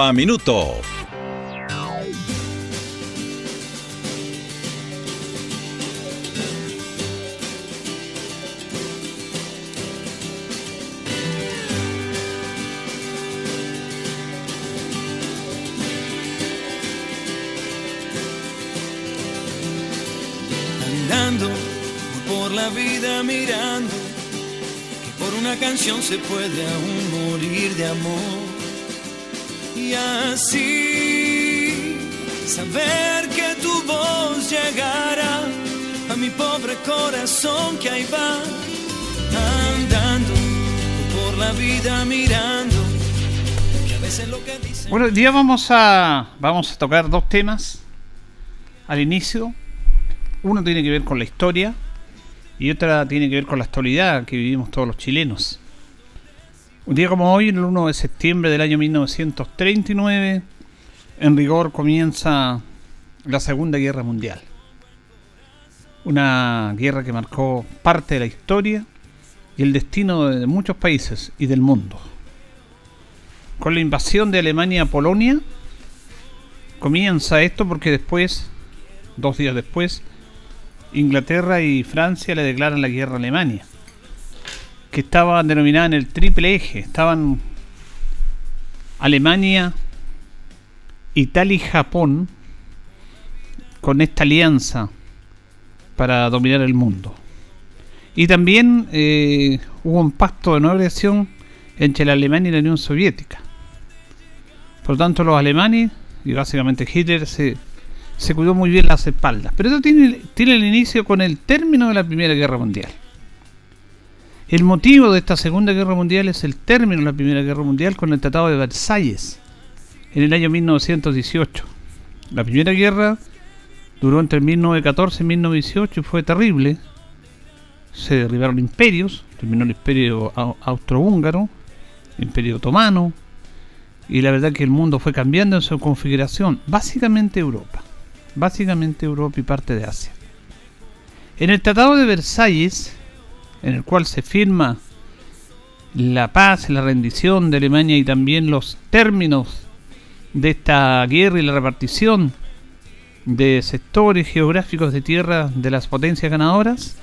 [0.00, 0.74] a Minuto.
[20.84, 21.48] Andando
[22.28, 28.55] por la vida mirando que por una canción se puede aún morir de amor.
[39.76, 40.34] Andando
[41.14, 42.74] por la vida mirando
[44.88, 47.82] Bueno, día vamos a, vamos a tocar dos temas
[48.88, 49.52] al inicio.
[50.42, 51.74] Uno tiene que ver con la historia
[52.58, 55.60] y otra tiene que ver con la actualidad que vivimos todos los chilenos.
[56.86, 60.42] Un día como hoy, el 1 de septiembre del año 1939,
[61.18, 62.60] en rigor comienza
[63.24, 64.40] la Segunda Guerra Mundial.
[66.04, 68.86] Una guerra que marcó parte de la historia
[69.56, 71.98] y el destino de muchos países y del mundo.
[73.58, 75.40] Con la invasión de Alemania a Polonia,
[76.78, 78.48] comienza esto porque después,
[79.16, 80.04] dos días después,
[80.92, 83.66] Inglaterra y Francia le declaran la guerra a Alemania,
[84.90, 86.80] que estaba denominada en el triple eje.
[86.80, 87.40] Estaban
[88.98, 89.74] Alemania,
[91.14, 92.28] Italia y Japón
[93.80, 94.88] con esta alianza
[95.96, 97.14] para dominar el mundo.
[98.14, 101.28] Y también eh, hubo un pacto de no agresión
[101.78, 103.40] entre la Alemania y la Unión Soviética.
[104.82, 105.90] Por lo tanto, los alemanes
[106.24, 107.56] y básicamente Hitler se,
[108.16, 109.52] se cuidó muy bien las espaldas.
[109.56, 112.90] Pero esto tiene, tiene el inicio con el término de la Primera Guerra Mundial.
[114.48, 117.96] El motivo de esta Segunda Guerra Mundial es el término de la Primera Guerra Mundial
[117.96, 119.40] con el Tratado de Versalles
[120.14, 121.64] en el año 1918.
[122.32, 123.18] La Primera Guerra
[124.00, 126.76] duró entre 1914 y 1918 y fue terrible.
[127.92, 131.48] Se derribaron imperios, terminó el imperio au- austrohúngaro,
[132.18, 133.12] el imperio otomano,
[134.08, 137.82] y la verdad que el mundo fue cambiando en su configuración, básicamente Europa,
[138.36, 140.12] básicamente Europa y parte de Asia.
[141.38, 142.94] En el Tratado de Versalles,
[143.66, 144.76] en el cual se firma
[145.92, 149.66] la paz, la rendición de Alemania y también los términos
[150.34, 152.32] de esta guerra y la repartición
[153.24, 156.96] de sectores geográficos de tierra de las potencias ganadoras,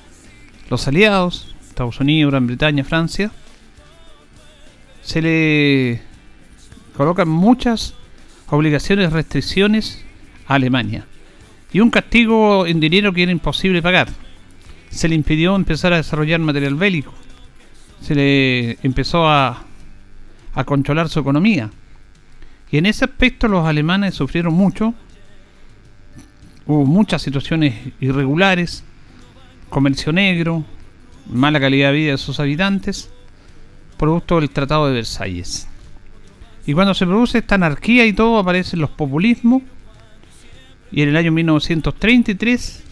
[0.70, 3.30] los aliados, Estados Unidos, Gran Bretaña, Francia,
[5.02, 6.00] se le
[6.96, 7.92] colocan muchas
[8.48, 10.02] obligaciones, restricciones
[10.46, 11.04] a Alemania
[11.74, 14.23] y un castigo en dinero que era imposible pagar.
[14.94, 17.12] Se le impidió empezar a desarrollar material bélico,
[18.00, 19.64] se le empezó a,
[20.54, 21.70] a controlar su economía.
[22.70, 24.94] Y en ese aspecto los alemanes sufrieron mucho,
[26.66, 28.84] hubo muchas situaciones irregulares,
[29.68, 30.64] comercio negro,
[31.26, 33.10] mala calidad de vida de sus habitantes,
[33.98, 35.68] producto del Tratado de Versalles.
[36.66, 39.62] Y cuando se produce esta anarquía y todo, aparecen los populismos.
[40.92, 42.84] Y en el año 1933,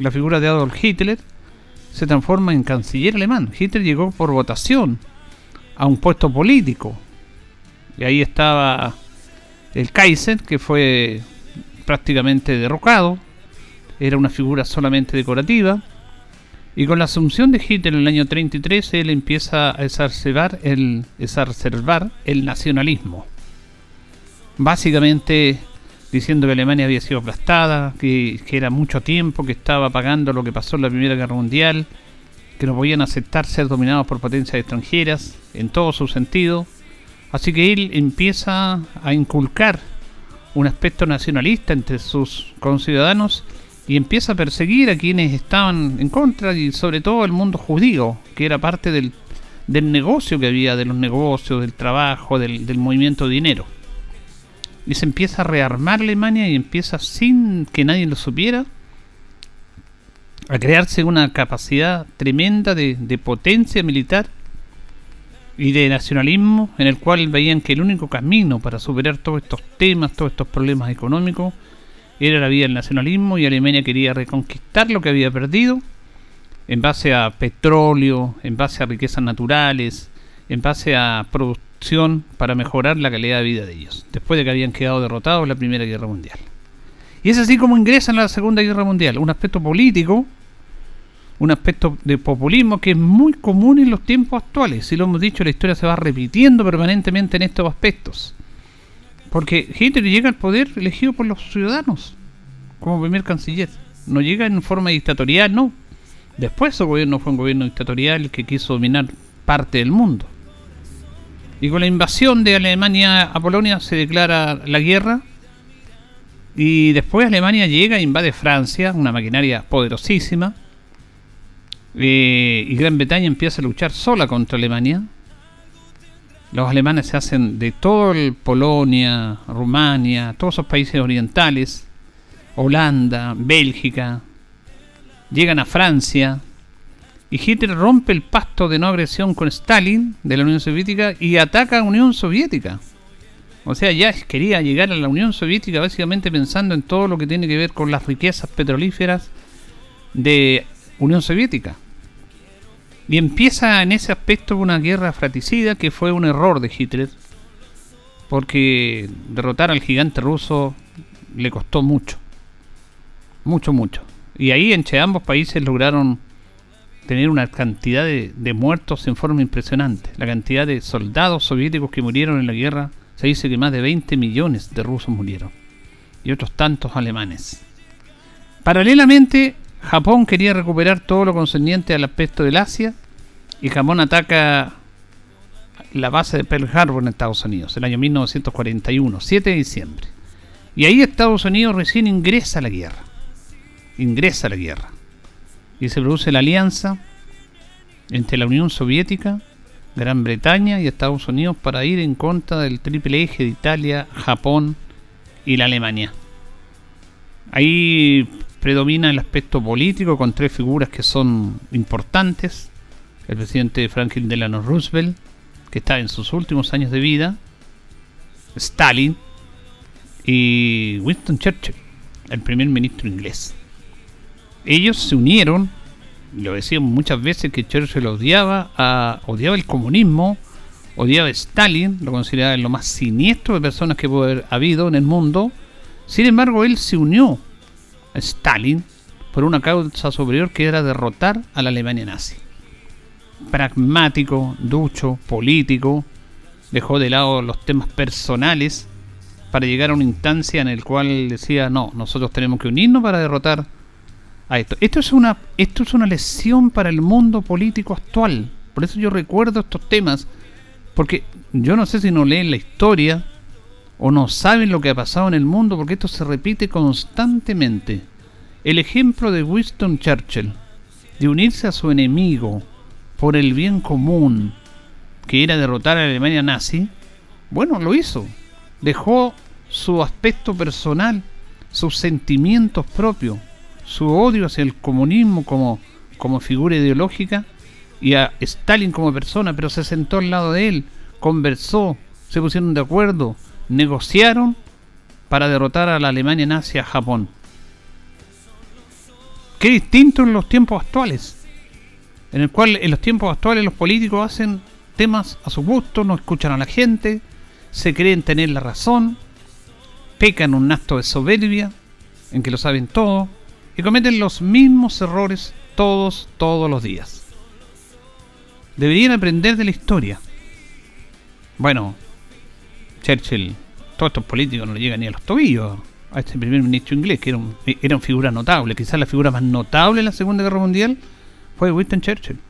[0.00, 1.18] la figura de Adolf Hitler
[1.92, 3.50] se transforma en canciller alemán.
[3.58, 4.98] Hitler llegó por votación
[5.76, 6.96] a un puesto político.
[7.96, 8.94] Y ahí estaba
[9.74, 11.20] el Kaiser, que fue
[11.84, 13.18] prácticamente derrocado.
[13.98, 15.82] Era una figura solamente decorativa.
[16.76, 21.04] Y con la asunción de Hitler en el año 33, él empieza a exacerbar el,
[21.18, 23.26] exacerbar el nacionalismo.
[24.58, 25.58] Básicamente
[26.12, 30.52] diciendo que Alemania había sido aplastada, que, era mucho tiempo, que estaba pagando lo que
[30.52, 31.86] pasó en la Primera Guerra Mundial,
[32.58, 36.66] que no podían aceptar ser dominados por potencias extranjeras, en todo su sentido.
[37.30, 39.78] Así que él empieza a inculcar
[40.54, 43.44] un aspecto nacionalista entre sus conciudadanos
[43.86, 48.16] y empieza a perseguir a quienes estaban en contra y sobre todo el mundo judío,
[48.34, 49.12] que era parte del,
[49.66, 53.77] del negocio que había, de los negocios, del trabajo, del, del movimiento de dinero.
[54.88, 58.64] Y se empieza a rearmar Alemania y empieza sin que nadie lo supiera
[60.48, 64.26] a crearse una capacidad tremenda de, de potencia militar
[65.58, 69.60] y de nacionalismo en el cual veían que el único camino para superar todos estos
[69.76, 71.52] temas, todos estos problemas económicos,
[72.18, 75.80] era la vía del nacionalismo y Alemania quería reconquistar lo que había perdido
[76.66, 80.10] en base a petróleo, en base a riquezas naturales,
[80.48, 81.26] en base a
[82.36, 85.48] para mejorar la calidad de vida de ellos, después de que habían quedado derrotados en
[85.48, 86.38] la Primera Guerra Mundial.
[87.22, 90.26] Y es así como ingresan a la Segunda Guerra Mundial, un aspecto político,
[91.38, 94.86] un aspecto de populismo que es muy común en los tiempos actuales.
[94.86, 98.34] Si lo hemos dicho, la historia se va repitiendo permanentemente en estos aspectos.
[99.30, 102.14] Porque Hitler llega al poder elegido por los ciudadanos
[102.80, 103.68] como primer canciller.
[104.06, 105.72] No llega en forma dictatorial, no.
[106.36, 109.06] Después su gobierno fue un gobierno dictatorial que quiso dominar
[109.44, 110.26] parte del mundo.
[111.60, 115.20] Y con la invasión de Alemania a Polonia se declara la guerra.
[116.56, 120.54] Y después Alemania llega e invade Francia, una maquinaria poderosísima.
[121.94, 125.02] Eh, y Gran Bretaña empieza a luchar sola contra Alemania
[126.52, 131.86] los alemanes se hacen de todo el Polonia, Rumania, todos esos países orientales,
[132.56, 134.22] Holanda, Bélgica,
[135.30, 136.40] llegan a Francia
[137.30, 141.36] y Hitler rompe el pacto de no agresión con Stalin de la Unión Soviética y
[141.36, 142.80] ataca a la Unión Soviética.
[143.64, 147.26] O sea, ya quería llegar a la Unión Soviética básicamente pensando en todo lo que
[147.26, 149.30] tiene que ver con las riquezas petrolíferas
[150.14, 150.64] de
[150.98, 151.74] Unión Soviética.
[153.08, 157.10] Y empieza en ese aspecto una guerra fratricida que fue un error de Hitler,
[158.30, 160.74] porque derrotar al gigante ruso
[161.36, 162.18] le costó mucho,
[163.44, 164.02] mucho, mucho.
[164.38, 166.18] Y ahí entre ambos países lograron
[167.08, 170.10] tener una cantidad de, muertos en forma impresionante.
[170.18, 173.80] La cantidad de soldados soviéticos que murieron en la guerra, se dice que más de
[173.80, 175.50] 20 millones de rusos murieron.
[176.22, 177.62] Y otros tantos alemanes.
[178.62, 182.92] Paralelamente, Japón quería recuperar todo lo concerniente al aspecto del Asia
[183.62, 184.74] y Japón ataca
[185.94, 190.08] la base de Pearl Harbor en Estados Unidos, el año 1941, 7 de diciembre.
[190.76, 193.02] Y ahí Estados Unidos recién ingresa a la guerra.
[193.96, 194.90] Ingresa a la guerra.
[195.80, 196.98] Y se produce la alianza
[198.10, 199.40] entre la Unión Soviética,
[199.96, 204.76] Gran Bretaña y Estados Unidos para ir en contra del triple eje de Italia, Japón
[205.44, 206.12] y la Alemania.
[207.50, 208.28] Ahí
[208.60, 212.70] predomina el aspecto político con tres figuras que son importantes.
[213.26, 215.16] El presidente Franklin Delano Roosevelt,
[215.70, 217.36] que está en sus últimos años de vida,
[218.56, 219.16] Stalin
[220.24, 221.74] y Winston Churchill,
[222.30, 223.54] el primer ministro inglés.
[224.70, 225.70] Ellos se unieron,
[226.36, 230.36] lo decían muchas veces que Churchill odiaba, a, odiaba el comunismo,
[230.94, 234.94] odiaba a Stalin, lo consideraba lo más siniestro de personas que puede haber habido en
[234.94, 235.50] el mundo.
[236.04, 237.38] Sin embargo, él se unió
[238.14, 238.84] Stalin
[239.32, 242.36] por una causa superior que era derrotar a la Alemania nazi.
[243.50, 246.04] Pragmático, ducho, político,
[246.72, 248.86] dejó de lado los temas personales
[249.50, 253.18] para llegar a una instancia en el cual decía, no, nosotros tenemos que unirnos para
[253.18, 253.77] derrotar
[254.48, 254.76] a esto.
[254.80, 258.50] Esto es una, esto es una lesión para el mundo político actual.
[258.74, 260.26] Por eso yo recuerdo estos temas,
[260.94, 263.24] porque yo no sé si no leen la historia
[263.98, 268.02] o no saben lo que ha pasado en el mundo porque esto se repite constantemente.
[268.64, 270.52] El ejemplo de Winston Churchill,
[271.18, 272.62] de unirse a su enemigo
[273.18, 274.54] por el bien común,
[275.26, 276.88] que era derrotar a la Alemania nazi,
[277.50, 278.26] bueno, lo hizo.
[278.80, 279.34] Dejó
[279.68, 281.22] su aspecto personal,
[281.70, 283.38] sus sentimientos propios,
[283.88, 285.80] su odio hacia el comunismo como,
[286.18, 287.46] como figura ideológica
[288.02, 290.84] y a Stalin como persona, pero se sentó al lado de él,
[291.20, 291.96] conversó,
[292.28, 293.34] se pusieron de acuerdo,
[293.70, 294.56] negociaron
[295.30, 297.28] para derrotar a la Alemania nazi a Japón.
[299.58, 301.46] Qué distinto en los tiempos actuales,
[302.30, 304.60] en el cual en los tiempos actuales los políticos hacen
[304.96, 307.22] temas a su gusto, no escuchan a la gente,
[307.70, 309.16] se creen tener la razón,
[310.18, 311.72] pecan un acto de soberbia,
[312.32, 313.28] en que lo saben todo,
[313.78, 317.24] y cometen los mismos errores todos, todos los días.
[318.76, 320.20] Deberían aprender de la historia.
[321.58, 321.94] Bueno,
[323.02, 323.54] Churchill,
[323.96, 325.78] todos estos políticos no le llegan ni a los tobillos
[326.10, 328.74] a este primer ministro inglés, que era, un, era una figura notable.
[328.74, 330.98] Quizás la figura más notable en la Segunda Guerra Mundial
[331.56, 332.40] fue Winston Churchill.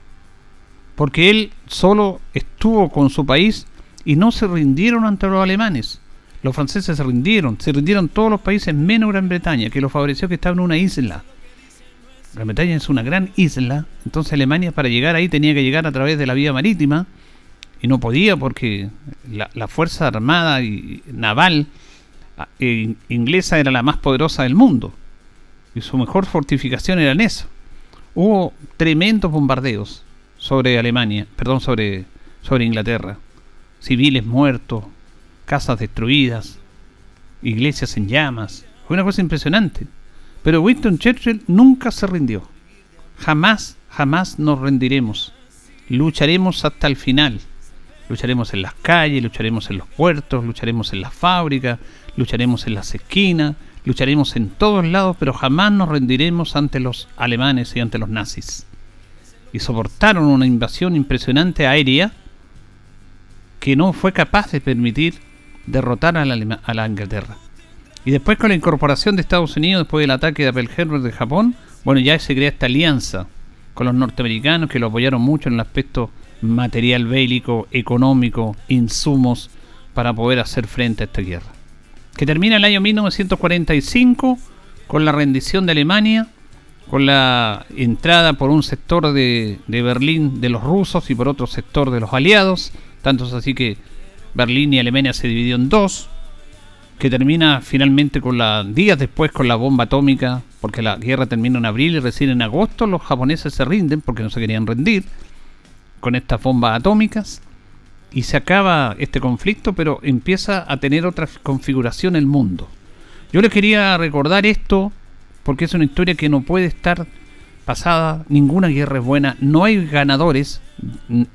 [0.95, 3.67] Porque él solo estuvo con su país
[4.07, 6.01] y no se rindieron ante los alemanes.
[6.43, 10.29] Los franceses se rindieron, se rindieron todos los países menos Gran Bretaña, que lo favoreció
[10.29, 11.25] que estaba en una isla.
[12.35, 15.93] Gran Bretaña es una gran isla, entonces Alemania para llegar ahí tenía que llegar a
[15.93, 17.07] través de la vía marítima
[17.81, 18.89] y no podía porque
[19.31, 21.67] la, fuerza armada y naval
[22.37, 24.93] ah, eh, inglesa era la más poderosa del mundo
[25.75, 27.47] y su mejor fortificación era en eso.
[28.15, 30.03] Hubo tremendos bombardeos
[30.39, 32.05] sobre Alemania, perdón, sobre,
[32.43, 33.19] sobre Inglaterra.
[33.81, 34.85] Civiles muertos,
[35.49, 36.59] casas destruidas,
[37.43, 38.67] iglesias en llamas.
[38.87, 39.87] Fue una cosa impresionante.
[40.43, 42.47] Pero Winston Churchill nunca se rindió.
[43.19, 45.33] Jamás, jamás nos rendiremos.
[45.89, 47.41] Lucharemos hasta el final.
[48.11, 51.79] Lucharemos en las calles, lucharemos en los puertos, lucharemos en las fábricas,
[52.17, 57.75] lucharemos en las esquinas, lucharemos en todos lados, pero jamás nos rendiremos ante los alemanes
[57.75, 58.67] y ante los nazis.
[59.53, 62.13] Y soportaron una invasión impresionante aérea
[63.61, 65.28] que no fue capaz de permitir
[65.71, 67.37] derrotar a la, Inglaterra.
[68.05, 71.13] Y después con la incorporación de Estados Unidos, después del ataque de Pearl Harbor de
[71.13, 73.27] Japón, bueno, ya se crea esta alianza
[73.75, 76.11] con los norteamericanos que lo apoyaron mucho en el aspecto
[76.41, 79.51] material bélico, económico, insumos
[79.95, 81.53] para poder hacer frente a esta guerra.
[82.17, 84.39] Que termina el año 1945
[84.87, 86.29] con la rendición de Alemania,
[86.89, 91.47] con la entrada por un sector de, de Berlín de los rusos y por otro
[91.47, 92.73] sector de los aliados,
[93.03, 93.77] tanto así que
[94.35, 96.09] Berlín y Alemania se dividió en dos,
[96.99, 101.59] que termina finalmente con la días después con la bomba atómica, porque la guerra termina
[101.59, 105.05] en abril y recién en agosto los japoneses se rinden porque no se querían rendir
[106.01, 107.43] con estas bombas atómicas
[108.13, 112.69] y se acaba este conflicto, pero empieza a tener otra configuración el mundo.
[113.33, 114.93] Yo les quería recordar esto
[115.43, 117.07] porque es una historia que no puede estar
[117.65, 120.63] pasada, ninguna guerra es buena, no hay ganadores,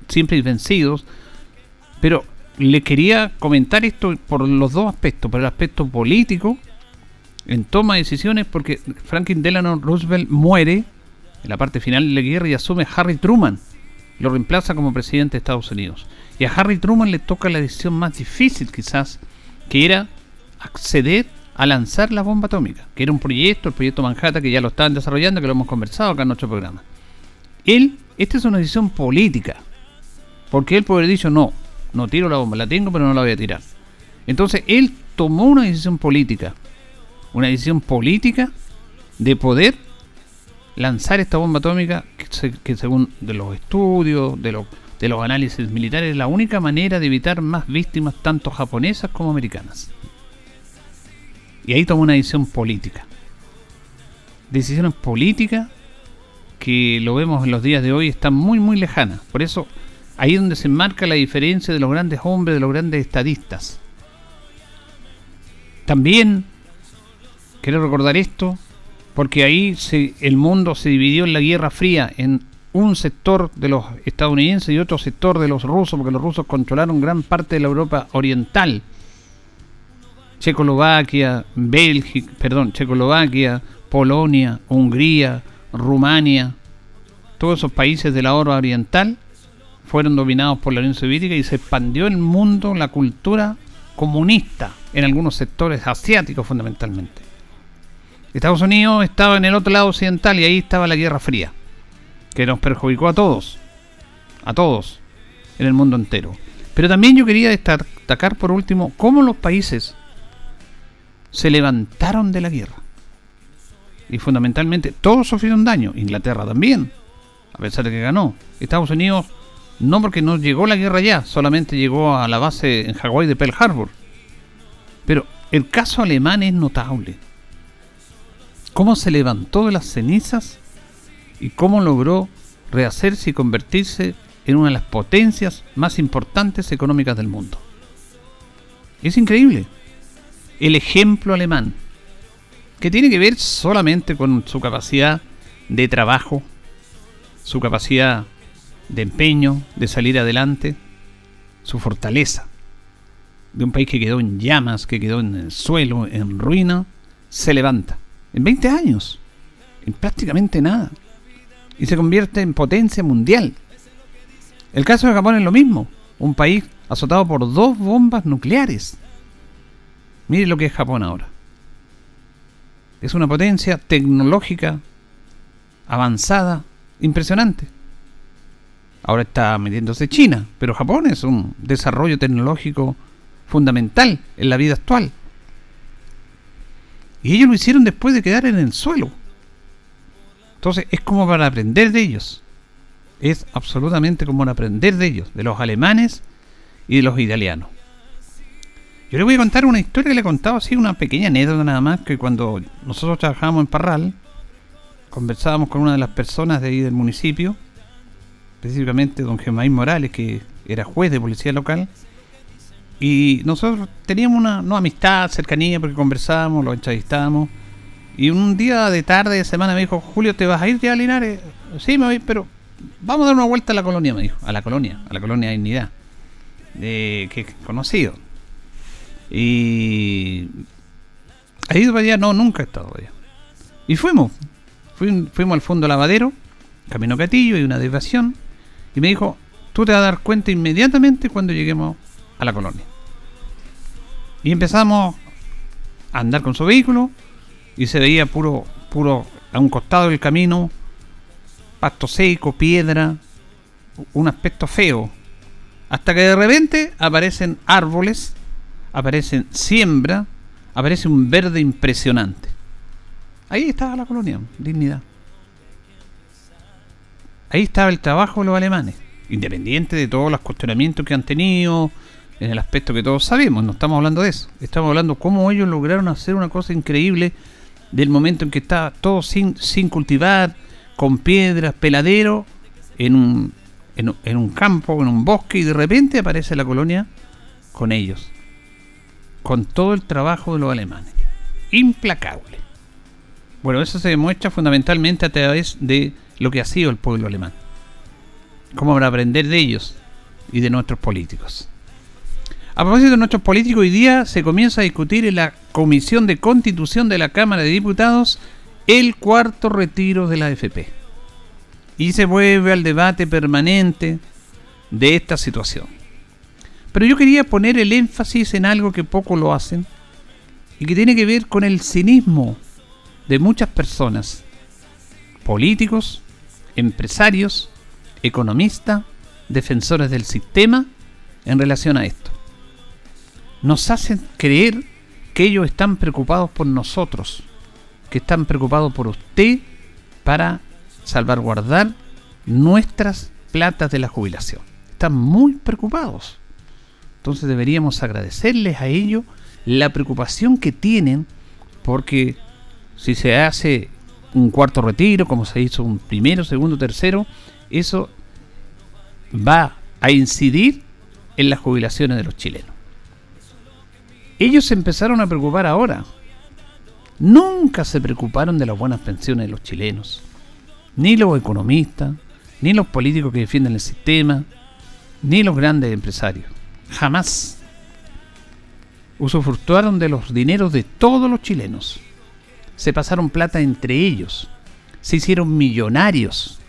[0.07, 1.05] siempre hay vencidos,
[2.01, 2.25] pero
[2.57, 6.57] le quería comentar esto por los dos aspectos, por el aspecto político,
[7.45, 10.83] en toma de decisiones, porque Franklin Delano Roosevelt muere
[11.43, 13.59] en la parte final de la guerra y asume Harry Truman,
[14.19, 16.05] lo reemplaza como presidente de Estados Unidos.
[16.39, 19.19] Y a Harry Truman le toca la decisión más difícil quizás,
[19.69, 20.07] que era
[20.59, 24.61] acceder a lanzar la bomba atómica, que era un proyecto, el proyecto Manhattan, que ya
[24.61, 26.81] lo estaban desarrollando, que lo hemos conversado acá en nuestro programa.
[27.65, 29.57] Él, esta es una decisión política,
[30.49, 31.53] porque él puede haber dicho no,
[31.93, 33.61] no tiro la bomba, la tengo pero no la voy a tirar.
[34.27, 36.53] Entonces él tomó una decisión política,
[37.33, 38.51] una decisión política
[39.19, 39.75] de poder
[40.75, 42.03] lanzar esta bomba atómica
[42.63, 44.65] que, según de los estudios, de,
[44.99, 49.29] de los análisis militares, es la única manera de evitar más víctimas tanto japonesas como
[49.31, 49.91] americanas.
[51.65, 53.05] Y ahí tomó una decisión política.
[54.49, 55.69] Decisiones políticas
[56.59, 59.19] que lo vemos en los días de hoy están muy muy lejanas.
[59.31, 59.67] Por eso
[60.17, 63.79] Ahí es donde se marca la diferencia de los grandes hombres, de los grandes estadistas.
[65.85, 66.45] También
[67.61, 68.57] quiero recordar esto,
[69.15, 69.75] porque ahí
[70.21, 72.43] el mundo se dividió en la Guerra Fría en
[72.73, 77.01] un sector de los estadounidenses y otro sector de los rusos, porque los rusos controlaron
[77.01, 78.81] gran parte de la Europa oriental.
[80.39, 85.41] Checoslovaquia, Bélgica, perdón, Checoslovaquia, Polonia, Hungría,
[85.71, 86.53] Rumania,
[87.37, 89.17] todos esos países de la Europa oriental
[89.85, 93.57] fueron dominados por la Unión Soviética y se expandió el mundo la cultura
[93.95, 97.21] comunista en algunos sectores asiáticos fundamentalmente.
[98.33, 101.51] Estados Unidos estaba en el otro lado occidental y ahí estaba la Guerra Fría,
[102.33, 103.59] que nos perjudicó a todos,
[104.43, 104.99] a todos,
[105.59, 106.33] en el mundo entero.
[106.73, 109.95] Pero también yo quería destacar por último cómo los países
[111.29, 112.77] se levantaron de la guerra.
[114.09, 116.91] Y fundamentalmente todos sufrieron daño, Inglaterra también,
[117.53, 118.35] a pesar de que ganó.
[118.59, 119.27] Estados Unidos
[119.83, 123.35] no porque no llegó la guerra ya, solamente llegó a la base en Hawái de
[123.35, 123.89] Pearl Harbor.
[125.05, 127.17] Pero el caso alemán es notable.
[128.73, 130.57] Cómo se levantó de las cenizas
[131.39, 132.29] y cómo logró
[132.71, 137.59] rehacerse y convertirse en una de las potencias más importantes económicas del mundo.
[139.01, 139.65] Es increíble.
[140.59, 141.73] El ejemplo alemán,
[142.79, 145.21] que tiene que ver solamente con su capacidad
[145.69, 146.41] de trabajo,
[147.43, 148.25] su capacidad
[148.89, 150.75] de empeño, de salir adelante,
[151.63, 152.47] su fortaleza.
[153.53, 156.85] De un país que quedó en llamas, que quedó en el suelo, en ruina,
[157.29, 157.97] se levanta.
[158.33, 159.19] En 20 años,
[159.85, 160.91] en prácticamente nada.
[161.77, 163.53] Y se convierte en potencia mundial.
[164.73, 165.87] El caso de Japón es lo mismo.
[166.19, 168.97] Un país azotado por dos bombas nucleares.
[170.27, 171.27] Mire lo que es Japón ahora.
[173.01, 174.79] Es una potencia tecnológica
[175.87, 176.63] avanzada,
[177.01, 177.67] impresionante.
[179.03, 182.95] Ahora está metiéndose China, pero Japón es un desarrollo tecnológico
[183.47, 185.11] fundamental en la vida actual.
[187.21, 189.11] Y ellos lo hicieron después de quedar en el suelo.
[190.55, 192.41] Entonces es como para aprender de ellos.
[193.19, 196.23] Es absolutamente como para aprender de ellos, de los alemanes
[196.87, 197.69] y de los italianos.
[199.11, 201.63] Yo le voy a contar una historia que le he contado así, una pequeña anécdota
[201.63, 204.13] nada más, que cuando nosotros trabajábamos en Parral,
[205.09, 207.55] conversábamos con una de las personas de ahí del municipio,
[208.63, 211.89] específicamente don Germán Morales, que era juez de policía local,
[212.97, 217.49] y nosotros teníamos una no amistad, cercanía, porque conversábamos, lo entrevistábamos,
[218.15, 220.93] y un día de tarde de semana me dijo, Julio, ¿te vas a ir ya
[220.93, 221.41] a Linares?
[221.79, 222.47] Sí, me voy, pero
[223.01, 225.19] vamos a dar una vuelta a la colonia, me dijo, a la colonia, a la
[225.19, 225.89] colonia de Dignidad,
[226.73, 228.13] de, que conocido.
[229.29, 230.47] Y...
[231.69, 232.17] ¿Ha ido para allá?
[232.17, 233.09] No, nunca he estado allá.
[233.87, 234.31] Y fuimos,
[234.95, 236.31] fuimos al fondo lavadero,
[236.89, 238.35] camino Catillo y una desviación,
[238.95, 239.37] y me dijo,
[239.73, 241.97] tú te vas a dar cuenta inmediatamente cuando lleguemos
[242.37, 242.83] a la colonia.
[244.43, 245.15] Y empezamos
[246.11, 247.09] a andar con su vehículo
[247.75, 250.69] y se veía puro, puro a un costado del camino,
[251.79, 253.15] pasto seco, piedra,
[254.13, 255.09] un aspecto feo.
[255.89, 258.33] Hasta que de repente aparecen árboles,
[258.91, 260.25] aparecen siembra,
[260.73, 262.49] aparece un verde impresionante.
[263.49, 265.01] Ahí estaba la colonia, dignidad.
[267.53, 268.95] Ahí estaba el trabajo de los alemanes,
[269.29, 271.91] independiente de todos los cuestionamientos que han tenido,
[272.39, 275.69] en el aspecto que todos sabemos, no estamos hablando de eso, estamos hablando cómo ellos
[275.69, 277.31] lograron hacer una cosa increíble
[277.91, 280.55] del momento en que estaba todo sin, sin cultivar,
[280.95, 282.47] con piedras, peladero,
[282.97, 283.53] en un,
[283.97, 287.05] en, en un campo, en un bosque, y de repente aparece la colonia
[287.71, 288.31] con ellos,
[289.43, 291.13] con todo el trabajo de los alemanes.
[291.69, 292.57] Implacable.
[293.61, 297.53] Bueno, eso se demuestra fundamentalmente a través de lo que ha sido el pueblo alemán.
[298.75, 299.95] Cómo para aprender de ellos
[300.51, 301.67] y de nuestros políticos.
[302.75, 306.37] A propósito de nuestros políticos, hoy día se comienza a discutir en la Comisión de
[306.37, 308.39] Constitución de la Cámara de Diputados
[308.87, 310.87] el cuarto retiro de la AFP.
[311.99, 314.17] Y se vuelve al debate permanente
[314.89, 315.85] de esta situación.
[316.91, 319.85] Pero yo quería poner el énfasis en algo que poco lo hacen
[320.79, 322.57] y que tiene que ver con el cinismo
[323.27, 324.43] de muchas personas,
[325.43, 326.22] políticos,
[326.75, 327.69] empresarios,
[328.21, 329.03] economistas,
[329.49, 330.85] defensores del sistema,
[331.45, 332.31] en relación a esto.
[333.61, 334.83] Nos hacen creer
[335.33, 337.43] que ellos están preocupados por nosotros,
[338.09, 339.59] que están preocupados por usted
[340.23, 340.61] para
[341.03, 341.91] salvaguardar
[342.45, 344.61] nuestras platas de la jubilación.
[344.91, 346.37] Están muy preocupados.
[347.17, 349.23] Entonces deberíamos agradecerles a ellos
[349.65, 351.25] la preocupación que tienen
[351.83, 352.35] porque
[352.97, 353.89] si se hace
[354.33, 357.25] un cuarto retiro, como se hizo un primero, segundo, tercero,
[357.69, 358.09] eso
[359.35, 360.83] va a incidir
[361.37, 362.69] en las jubilaciones de los chilenos.
[364.39, 366.03] Ellos se empezaron a preocupar ahora.
[367.19, 370.21] Nunca se preocuparon de las buenas pensiones de los chilenos.
[370.95, 372.13] Ni los economistas,
[372.61, 374.43] ni los políticos que defienden el sistema,
[375.21, 376.45] ni los grandes empresarios.
[376.89, 377.59] Jamás.
[379.19, 381.99] Usufructuaron de los dineros de todos los chilenos
[382.75, 384.49] se pasaron plata entre ellos,
[385.01, 386.59] se hicieron millonarios,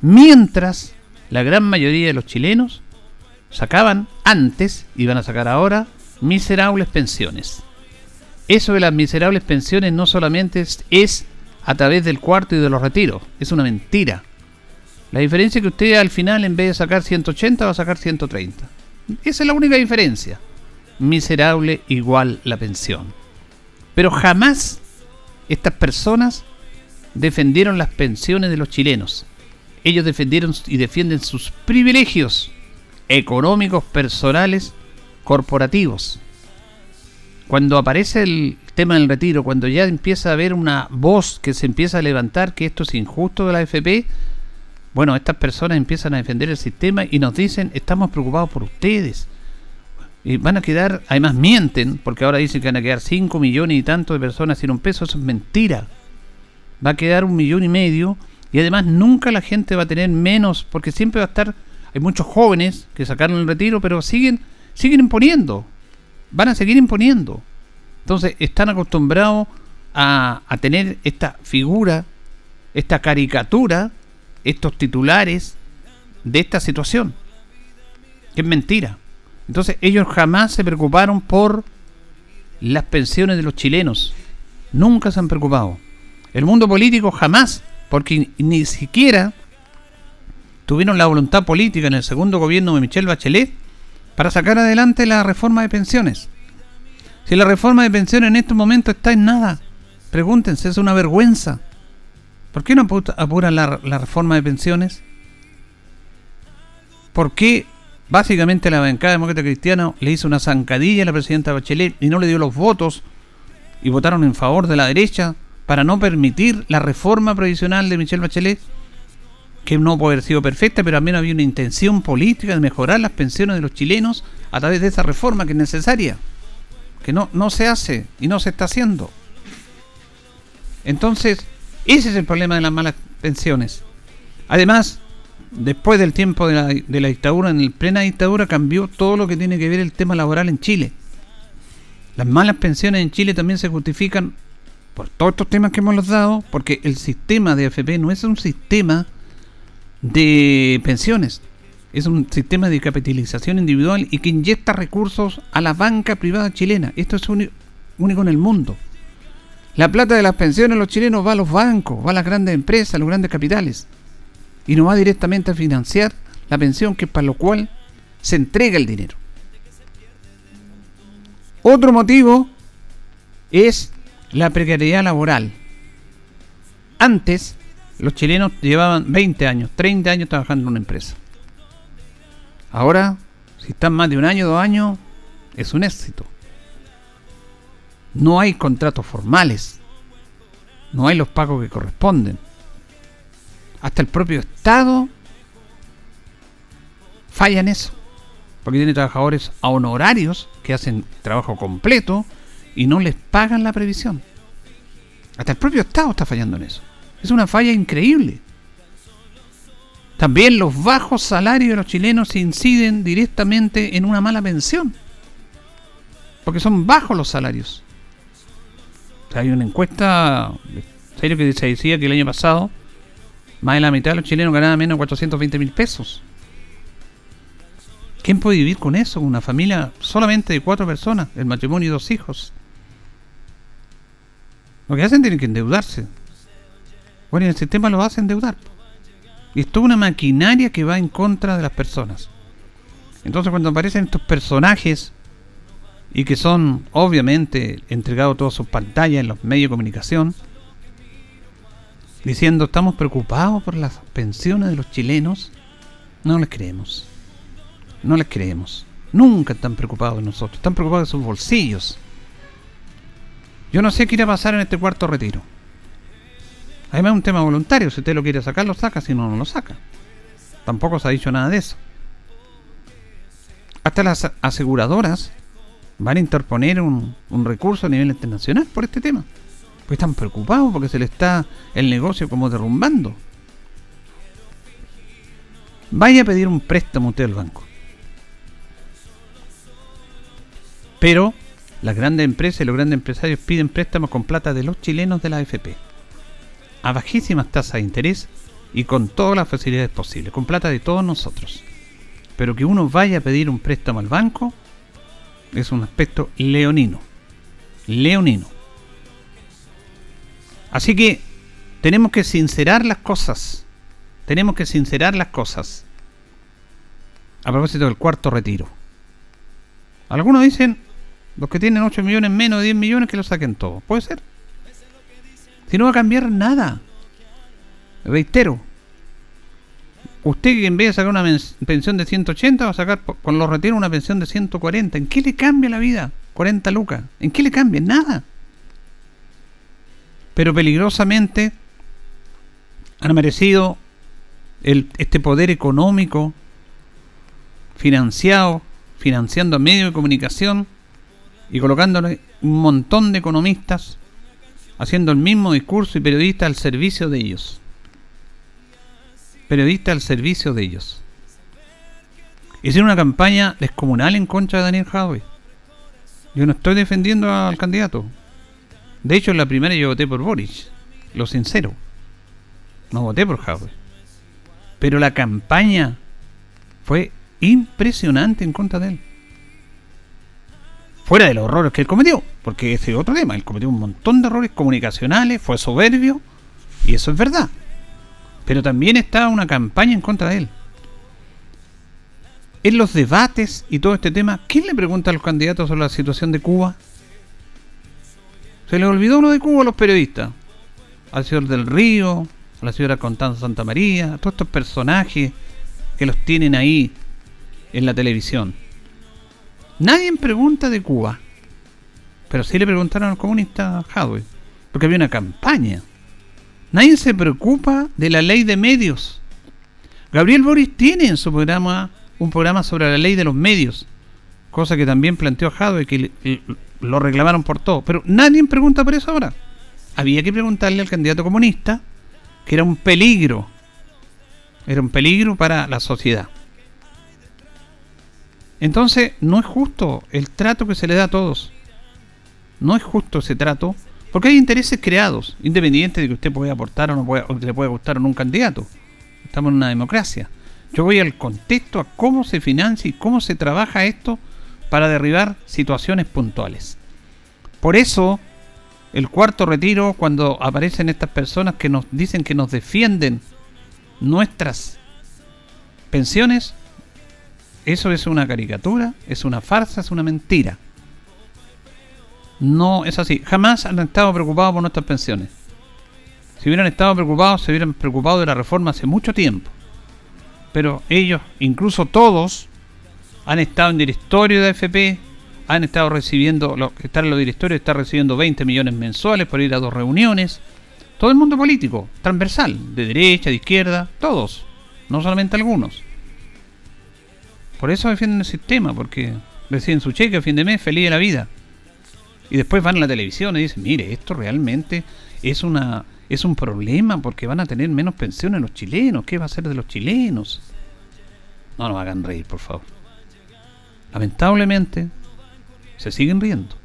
[0.00, 0.94] mientras
[1.30, 2.82] la gran mayoría de los chilenos
[3.50, 5.86] sacaban antes, iban a sacar ahora,
[6.20, 7.62] miserables pensiones.
[8.48, 11.24] Eso de las miserables pensiones no solamente es,
[11.64, 14.22] a través del cuarto y de los retiros, es una mentira.
[15.12, 17.96] La diferencia es que usted al final en vez de sacar 180 va a sacar
[17.96, 18.68] 130.
[19.22, 20.40] Esa es la única diferencia.
[20.98, 23.06] Miserable igual la pensión.
[23.94, 24.80] Pero jamás
[25.48, 26.44] estas personas
[27.14, 29.26] defendieron las pensiones de los chilenos.
[29.84, 32.50] Ellos defendieron y defienden sus privilegios
[33.08, 34.72] económicos, personales,
[35.24, 36.20] corporativos.
[37.48, 41.66] Cuando aparece el tema del retiro, cuando ya empieza a haber una voz que se
[41.66, 44.06] empieza a levantar que esto es injusto de la AFP,
[44.94, 49.28] bueno, estas personas empiezan a defender el sistema y nos dicen, estamos preocupados por ustedes.
[50.24, 53.78] Y van a quedar, además mienten, porque ahora dicen que van a quedar 5 millones
[53.78, 55.86] y tanto de personas sin un peso, eso es mentira.
[56.84, 58.16] Va a quedar un millón y medio
[58.50, 61.54] y además nunca la gente va a tener menos, porque siempre va a estar,
[61.92, 64.40] hay muchos jóvenes que sacaron el retiro, pero siguen,
[64.72, 65.66] siguen imponiendo,
[66.30, 67.42] van a seguir imponiendo.
[68.04, 69.46] Entonces están acostumbrados
[69.92, 72.06] a, a tener esta figura,
[72.72, 73.90] esta caricatura,
[74.42, 75.56] estos titulares
[76.24, 77.12] de esta situación,
[78.34, 78.98] que es mentira.
[79.48, 81.64] Entonces ellos jamás se preocuparon por
[82.60, 84.14] las pensiones de los chilenos.
[84.72, 85.78] Nunca se han preocupado.
[86.32, 89.32] El mundo político jamás, porque ni siquiera
[90.66, 93.52] tuvieron la voluntad política en el segundo gobierno de Michelle Bachelet
[94.16, 96.28] para sacar adelante la reforma de pensiones.
[97.24, 99.60] Si la reforma de pensiones en estos momentos está en nada,
[100.10, 101.60] pregúntense, es una vergüenza.
[102.52, 105.02] ¿Por qué no apuran la, la reforma de pensiones?
[107.12, 107.66] ¿Por qué
[108.08, 112.18] Básicamente la bancada demócrata cristiana le hizo una zancadilla a la presidenta Bachelet y no
[112.18, 113.02] le dio los votos
[113.82, 115.34] y votaron en favor de la derecha
[115.66, 118.58] para no permitir la reforma provisional de Michelle Bachelet.
[119.64, 123.00] que no puede haber sido perfecta, pero al menos había una intención política de mejorar
[123.00, 126.18] las pensiones de los chilenos a través de esa reforma que es necesaria,
[127.02, 129.10] que no, no se hace y no se está haciendo.
[130.84, 131.46] Entonces,
[131.86, 133.82] ese es el problema de las malas pensiones.
[134.48, 135.00] Además,
[135.56, 139.36] después del tiempo de la, de la dictadura, en plena dictadura, cambió todo lo que
[139.36, 140.92] tiene que ver el tema laboral en Chile.
[142.16, 144.34] Las malas pensiones en Chile también se justifican
[144.94, 148.36] por todos estos temas que hemos dado, porque el sistema de AFP no es un
[148.36, 149.06] sistema
[150.00, 151.42] de pensiones,
[151.92, 156.92] es un sistema de capitalización individual y que inyecta recursos a la banca privada chilena.
[156.94, 158.76] Esto es único en el mundo.
[159.76, 162.24] La plata de las pensiones de los chilenos va a los bancos, va a las
[162.24, 163.88] grandes empresas, a los grandes capitales.
[164.66, 166.12] Y no va directamente a financiar
[166.48, 167.68] la pensión, que es para lo cual
[168.20, 169.16] se entrega el dinero.
[171.62, 172.48] Otro motivo
[173.50, 173.92] es
[174.32, 175.52] la precariedad laboral.
[176.98, 177.56] Antes,
[177.98, 181.14] los chilenos llevaban 20 años, 30 años trabajando en una empresa.
[182.70, 183.16] Ahora,
[183.58, 184.98] si están más de un año, dos años,
[185.56, 186.26] es un éxito.
[188.12, 189.80] No hay contratos formales.
[190.92, 192.38] No hay los pagos que corresponden.
[193.84, 195.10] Hasta el propio Estado
[197.30, 197.92] falla en eso.
[198.62, 202.24] Porque tiene trabajadores a honorarios que hacen trabajo completo
[202.74, 204.22] y no les pagan la previsión.
[205.36, 206.80] Hasta el propio Estado está fallando en eso.
[207.22, 208.40] Es una falla increíble.
[210.16, 214.94] También los bajos salarios de los chilenos inciden directamente en una mala pensión.
[216.42, 217.82] Porque son bajos los salarios.
[219.34, 220.54] hay una encuesta
[221.20, 222.70] serio que se decía que el año pasado
[223.64, 226.20] más de la mitad de los chilenos ganaban menos de 420 mil pesos.
[228.22, 229.20] ¿Quién puede vivir con eso?
[229.20, 232.52] Una familia solamente de cuatro personas, el matrimonio y dos hijos.
[234.86, 236.06] Lo que hacen tienen que endeudarse.
[237.30, 238.54] Bueno, y el sistema lo hace endeudar.
[239.54, 242.28] Y es toda una maquinaria que va en contra de las personas.
[243.24, 245.12] Entonces cuando aparecen estos personajes
[246.12, 250.34] y que son obviamente entregados todas sus pantallas en los medios de comunicación,
[252.24, 255.52] diciendo estamos preocupados por las pensiones de los chilenos,
[256.24, 257.06] no les creemos.
[258.02, 258.86] No les creemos.
[259.12, 261.98] Nunca están preocupados de nosotros, están preocupados de sus bolsillos.
[263.72, 265.42] Yo no sé qué irá a pasar en este cuarto retiro.
[266.90, 269.36] Además es un tema voluntario, si usted lo quiere sacar, lo saca, si no, no
[269.36, 269.76] lo saca.
[270.64, 271.76] Tampoco se ha dicho nada de eso.
[273.82, 275.32] Hasta las aseguradoras
[275.98, 279.24] van a interponer un, recurso a nivel internacional por este tema.
[279.86, 281.44] Pues están preocupados porque se le está
[281.74, 283.14] el negocio como derrumbando.
[285.90, 287.62] Vaya a pedir un préstamo usted al banco.
[290.98, 291.34] Pero
[291.82, 295.28] las grandes empresas y los grandes empresarios piden préstamos con plata de los chilenos de
[295.28, 295.76] la AFP.
[296.82, 298.28] A bajísimas tasas de interés
[298.72, 301.62] y con todas las facilidades posibles, con plata de todos nosotros.
[302.36, 304.52] Pero que uno vaya a pedir un préstamo al banco
[305.54, 307.00] es un aspecto leonino.
[307.86, 308.46] Leonino.
[310.74, 311.20] Así que
[311.82, 313.64] tenemos que sincerar las cosas.
[314.26, 315.84] Tenemos que sincerar las cosas.
[317.44, 318.68] A propósito del cuarto retiro.
[320.08, 320.76] Algunos dicen,
[321.36, 323.82] los que tienen 8 millones menos de 10 millones que lo saquen todo.
[323.86, 324.20] Puede ser.
[325.70, 326.80] Si no va a cambiar nada.
[328.04, 328.60] Reitero.
[330.24, 331.22] Usted que en vez de sacar una
[331.64, 334.98] pensión de 180 va a sacar con los retiros una pensión de 140.
[334.98, 336.10] ¿En qué le cambia la vida?
[336.32, 337.04] 40 lucas.
[337.20, 337.80] ¿En qué le cambia?
[337.80, 338.24] Nada.
[340.34, 341.52] Pero peligrosamente
[343.00, 343.78] han merecido
[344.62, 346.32] este poder económico
[347.76, 348.62] financiado,
[348.98, 350.66] financiando medios de comunicación
[351.50, 353.98] y colocándole un montón de economistas
[354.78, 357.60] haciendo el mismo discurso y periodistas al servicio de ellos.
[359.48, 361.02] Periodistas al servicio de ellos.
[362.62, 365.22] Hicieron una campaña descomunal en contra de Daniel Jadwe.
[366.34, 368.04] Yo no estoy defendiendo al candidato.
[369.04, 370.70] De hecho, en la primera yo voté por Boris.
[371.14, 371.74] Lo sincero.
[372.90, 373.68] No voté por Jadwe.
[374.78, 375.98] Pero la campaña
[376.84, 379.00] fue impresionante en contra de él.
[381.04, 383.34] Fuera de los errores que él cometió, porque ese es otro tema.
[383.34, 386.22] Él cometió un montón de errores comunicacionales, fue soberbio,
[386.86, 387.50] y eso es verdad.
[388.46, 390.48] Pero también está una campaña en contra de él.
[392.62, 395.90] En los debates y todo este tema, ¿quién le pregunta a los candidatos sobre la
[395.90, 396.74] situación de Cuba?
[398.68, 400.30] Se le olvidó uno de Cuba a los periodistas.
[401.12, 402.26] Al señor del Río,
[402.60, 405.32] a la señora Constanza Santa María, a todos estos personajes
[405.96, 406.90] que los tienen ahí
[407.72, 408.54] en la televisión.
[409.78, 411.18] Nadie pregunta de Cuba.
[412.28, 414.22] Pero sí le preguntaron al comunista Hadwe.
[414.72, 415.82] Porque había una campaña.
[416.72, 419.20] Nadie se preocupa de la ley de medios.
[420.12, 423.86] Gabriel Boris tiene en su programa un programa sobre la ley de los medios,
[424.50, 426.10] cosa que también planteó Jado y que
[426.84, 427.82] lo reclamaron por todo.
[427.82, 429.32] Pero nadie pregunta por eso ahora.
[429.96, 431.80] Había que preguntarle al candidato comunista
[432.44, 433.48] que era un peligro,
[434.66, 436.28] era un peligro para la sociedad.
[438.60, 441.52] Entonces, no es justo el trato que se le da a todos.
[442.60, 443.74] No es justo ese trato,
[444.12, 447.52] porque hay intereses creados, independiente de que usted pueda aportar o no pueda, o le
[447.52, 448.66] pueda gustar o no un candidato.
[449.24, 450.30] Estamos en una democracia.
[450.72, 454.18] Yo voy al contexto, a cómo se financia y cómo se trabaja esto
[454.70, 456.78] para derribar situaciones puntuales.
[457.60, 458.20] Por eso,
[458.92, 463.20] el cuarto retiro, cuando aparecen estas personas que nos dicen que nos defienden
[464.00, 464.78] nuestras
[465.90, 466.54] pensiones,
[467.64, 470.58] eso es una caricatura, es una farsa, es una mentira.
[472.40, 473.22] No es así.
[473.24, 475.28] Jamás han estado preocupados por nuestras pensiones.
[476.40, 479.50] Si hubieran estado preocupados, se hubieran preocupado de la reforma hace mucho tiempo.
[480.52, 482.48] Pero ellos, incluso todos,
[483.26, 484.98] han estado en directorio de AFP,
[485.48, 489.40] han estado recibiendo, lo que está en los directorios está recibiendo 20 millones mensuales por
[489.40, 490.40] ir a dos reuniones.
[490.98, 494.44] Todo el mundo político, transversal, de derecha, de izquierda, todos,
[494.88, 495.82] no solamente algunos.
[497.60, 499.12] Por eso defienden el sistema, porque
[499.50, 501.28] reciben su cheque a fin de mes, feliz de la vida.
[502.30, 504.82] Y después van a la televisión y dicen, mire, esto realmente
[505.22, 509.04] es una es un problema porque van a tener menos pensiones los chilenos.
[509.04, 510.40] ¿Qué va a ser de los chilenos?
[511.58, 512.73] No nos hagan reír, por favor.
[513.94, 514.88] Lamentablemente,
[515.76, 516.56] se siguen riendo.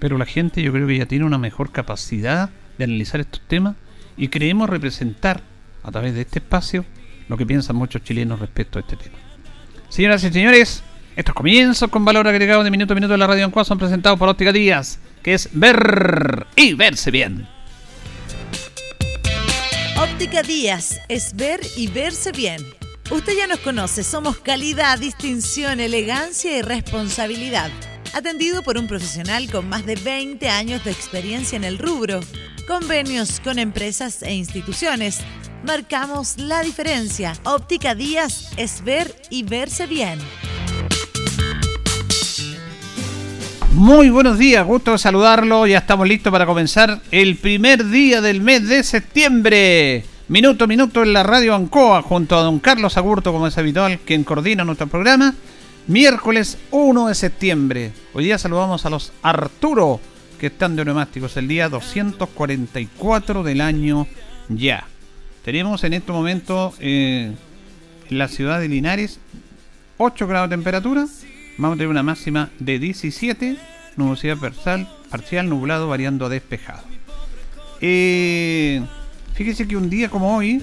[0.00, 3.76] Pero la gente yo creo que ya tiene una mejor capacidad de analizar estos temas
[4.16, 5.40] y creemos representar
[5.84, 6.84] a través de este espacio
[7.28, 9.16] lo que piensan muchos chilenos respecto a este tema.
[9.88, 10.82] Señoras y señores,
[11.14, 14.18] estos comienzos con valor agregado de minuto a minuto de la radio en son presentados
[14.18, 17.48] por Óptica Díaz, que es ver y verse bien.
[19.98, 22.85] Óptica Díaz es ver y verse bien.
[23.08, 27.70] Usted ya nos conoce, somos calidad, distinción, elegancia y responsabilidad.
[28.12, 32.18] Atendido por un profesional con más de 20 años de experiencia en el rubro.
[32.66, 35.20] Convenios con empresas e instituciones
[35.64, 37.34] marcamos la diferencia.
[37.44, 40.18] Óptica Díaz es ver y verse bien.
[43.70, 45.64] Muy buenos días, gusto saludarlo.
[45.68, 50.15] Ya estamos listos para comenzar el primer día del mes de septiembre.
[50.28, 54.00] Minuto a minuto en la radio Ancoa junto a don Carlos Agurto, como es habitual,
[54.00, 55.32] quien coordina nuestro programa.
[55.86, 57.92] Miércoles 1 de septiembre.
[58.12, 60.00] Hoy día saludamos a los Arturo,
[60.40, 64.08] que están de neumáticos el día 244 del año
[64.48, 64.88] ya.
[65.44, 67.30] Tenemos en este momento eh,
[68.10, 69.20] en la ciudad de Linares
[69.96, 71.06] 8 grados de temperatura.
[71.56, 73.58] Vamos a tener una máxima de 17,
[73.94, 76.82] nubosidad parcial, parcial nublado variando a despejado.
[77.80, 78.82] Eh,
[79.36, 80.62] fíjese que un día como hoy,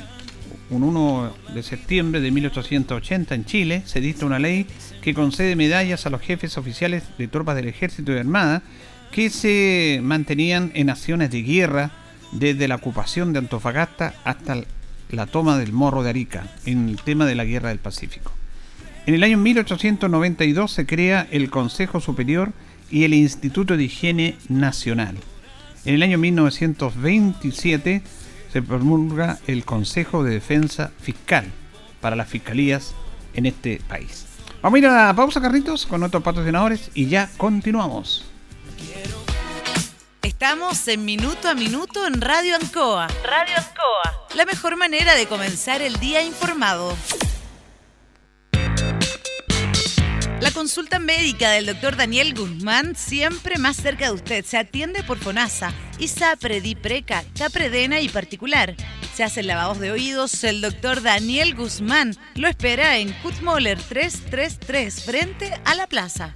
[0.71, 4.65] un 1 de septiembre de 1880 en Chile, se dicta una ley
[5.01, 8.63] que concede medallas a los jefes oficiales de tropas del ejército y armada
[9.11, 11.91] que se mantenían en acciones de guerra
[12.31, 14.63] desde la ocupación de Antofagasta hasta
[15.11, 18.31] la toma del Morro de Arica, en el tema de la Guerra del Pacífico.
[19.05, 22.53] En el año 1892 se crea el Consejo Superior
[22.89, 25.17] y el Instituto de Higiene Nacional.
[25.85, 28.01] En el año 1927
[28.53, 31.51] se promulga el Consejo de Defensa Fiscal
[31.99, 32.93] para las fiscalías
[33.33, 34.27] en este país.
[34.61, 38.25] Vamos a ir a la pausa, Carritos, con nuestros patrocinadores y ya continuamos.
[40.21, 43.07] Estamos en Minuto a Minuto en Radio Ancoa.
[43.23, 44.27] Radio Ancoa.
[44.35, 46.95] La mejor manera de comenzar el día informado.
[50.43, 54.43] La consulta médica del doctor Daniel Guzmán siempre más cerca de usted.
[54.43, 58.75] Se atiende por FONASA, ISAPRE, DIPRECA, CAPREDENA y particular.
[59.15, 60.43] Se hacen lavados de oídos.
[60.43, 66.35] El doctor Daniel Guzmán lo espera en Kutmoller 333 frente a la plaza.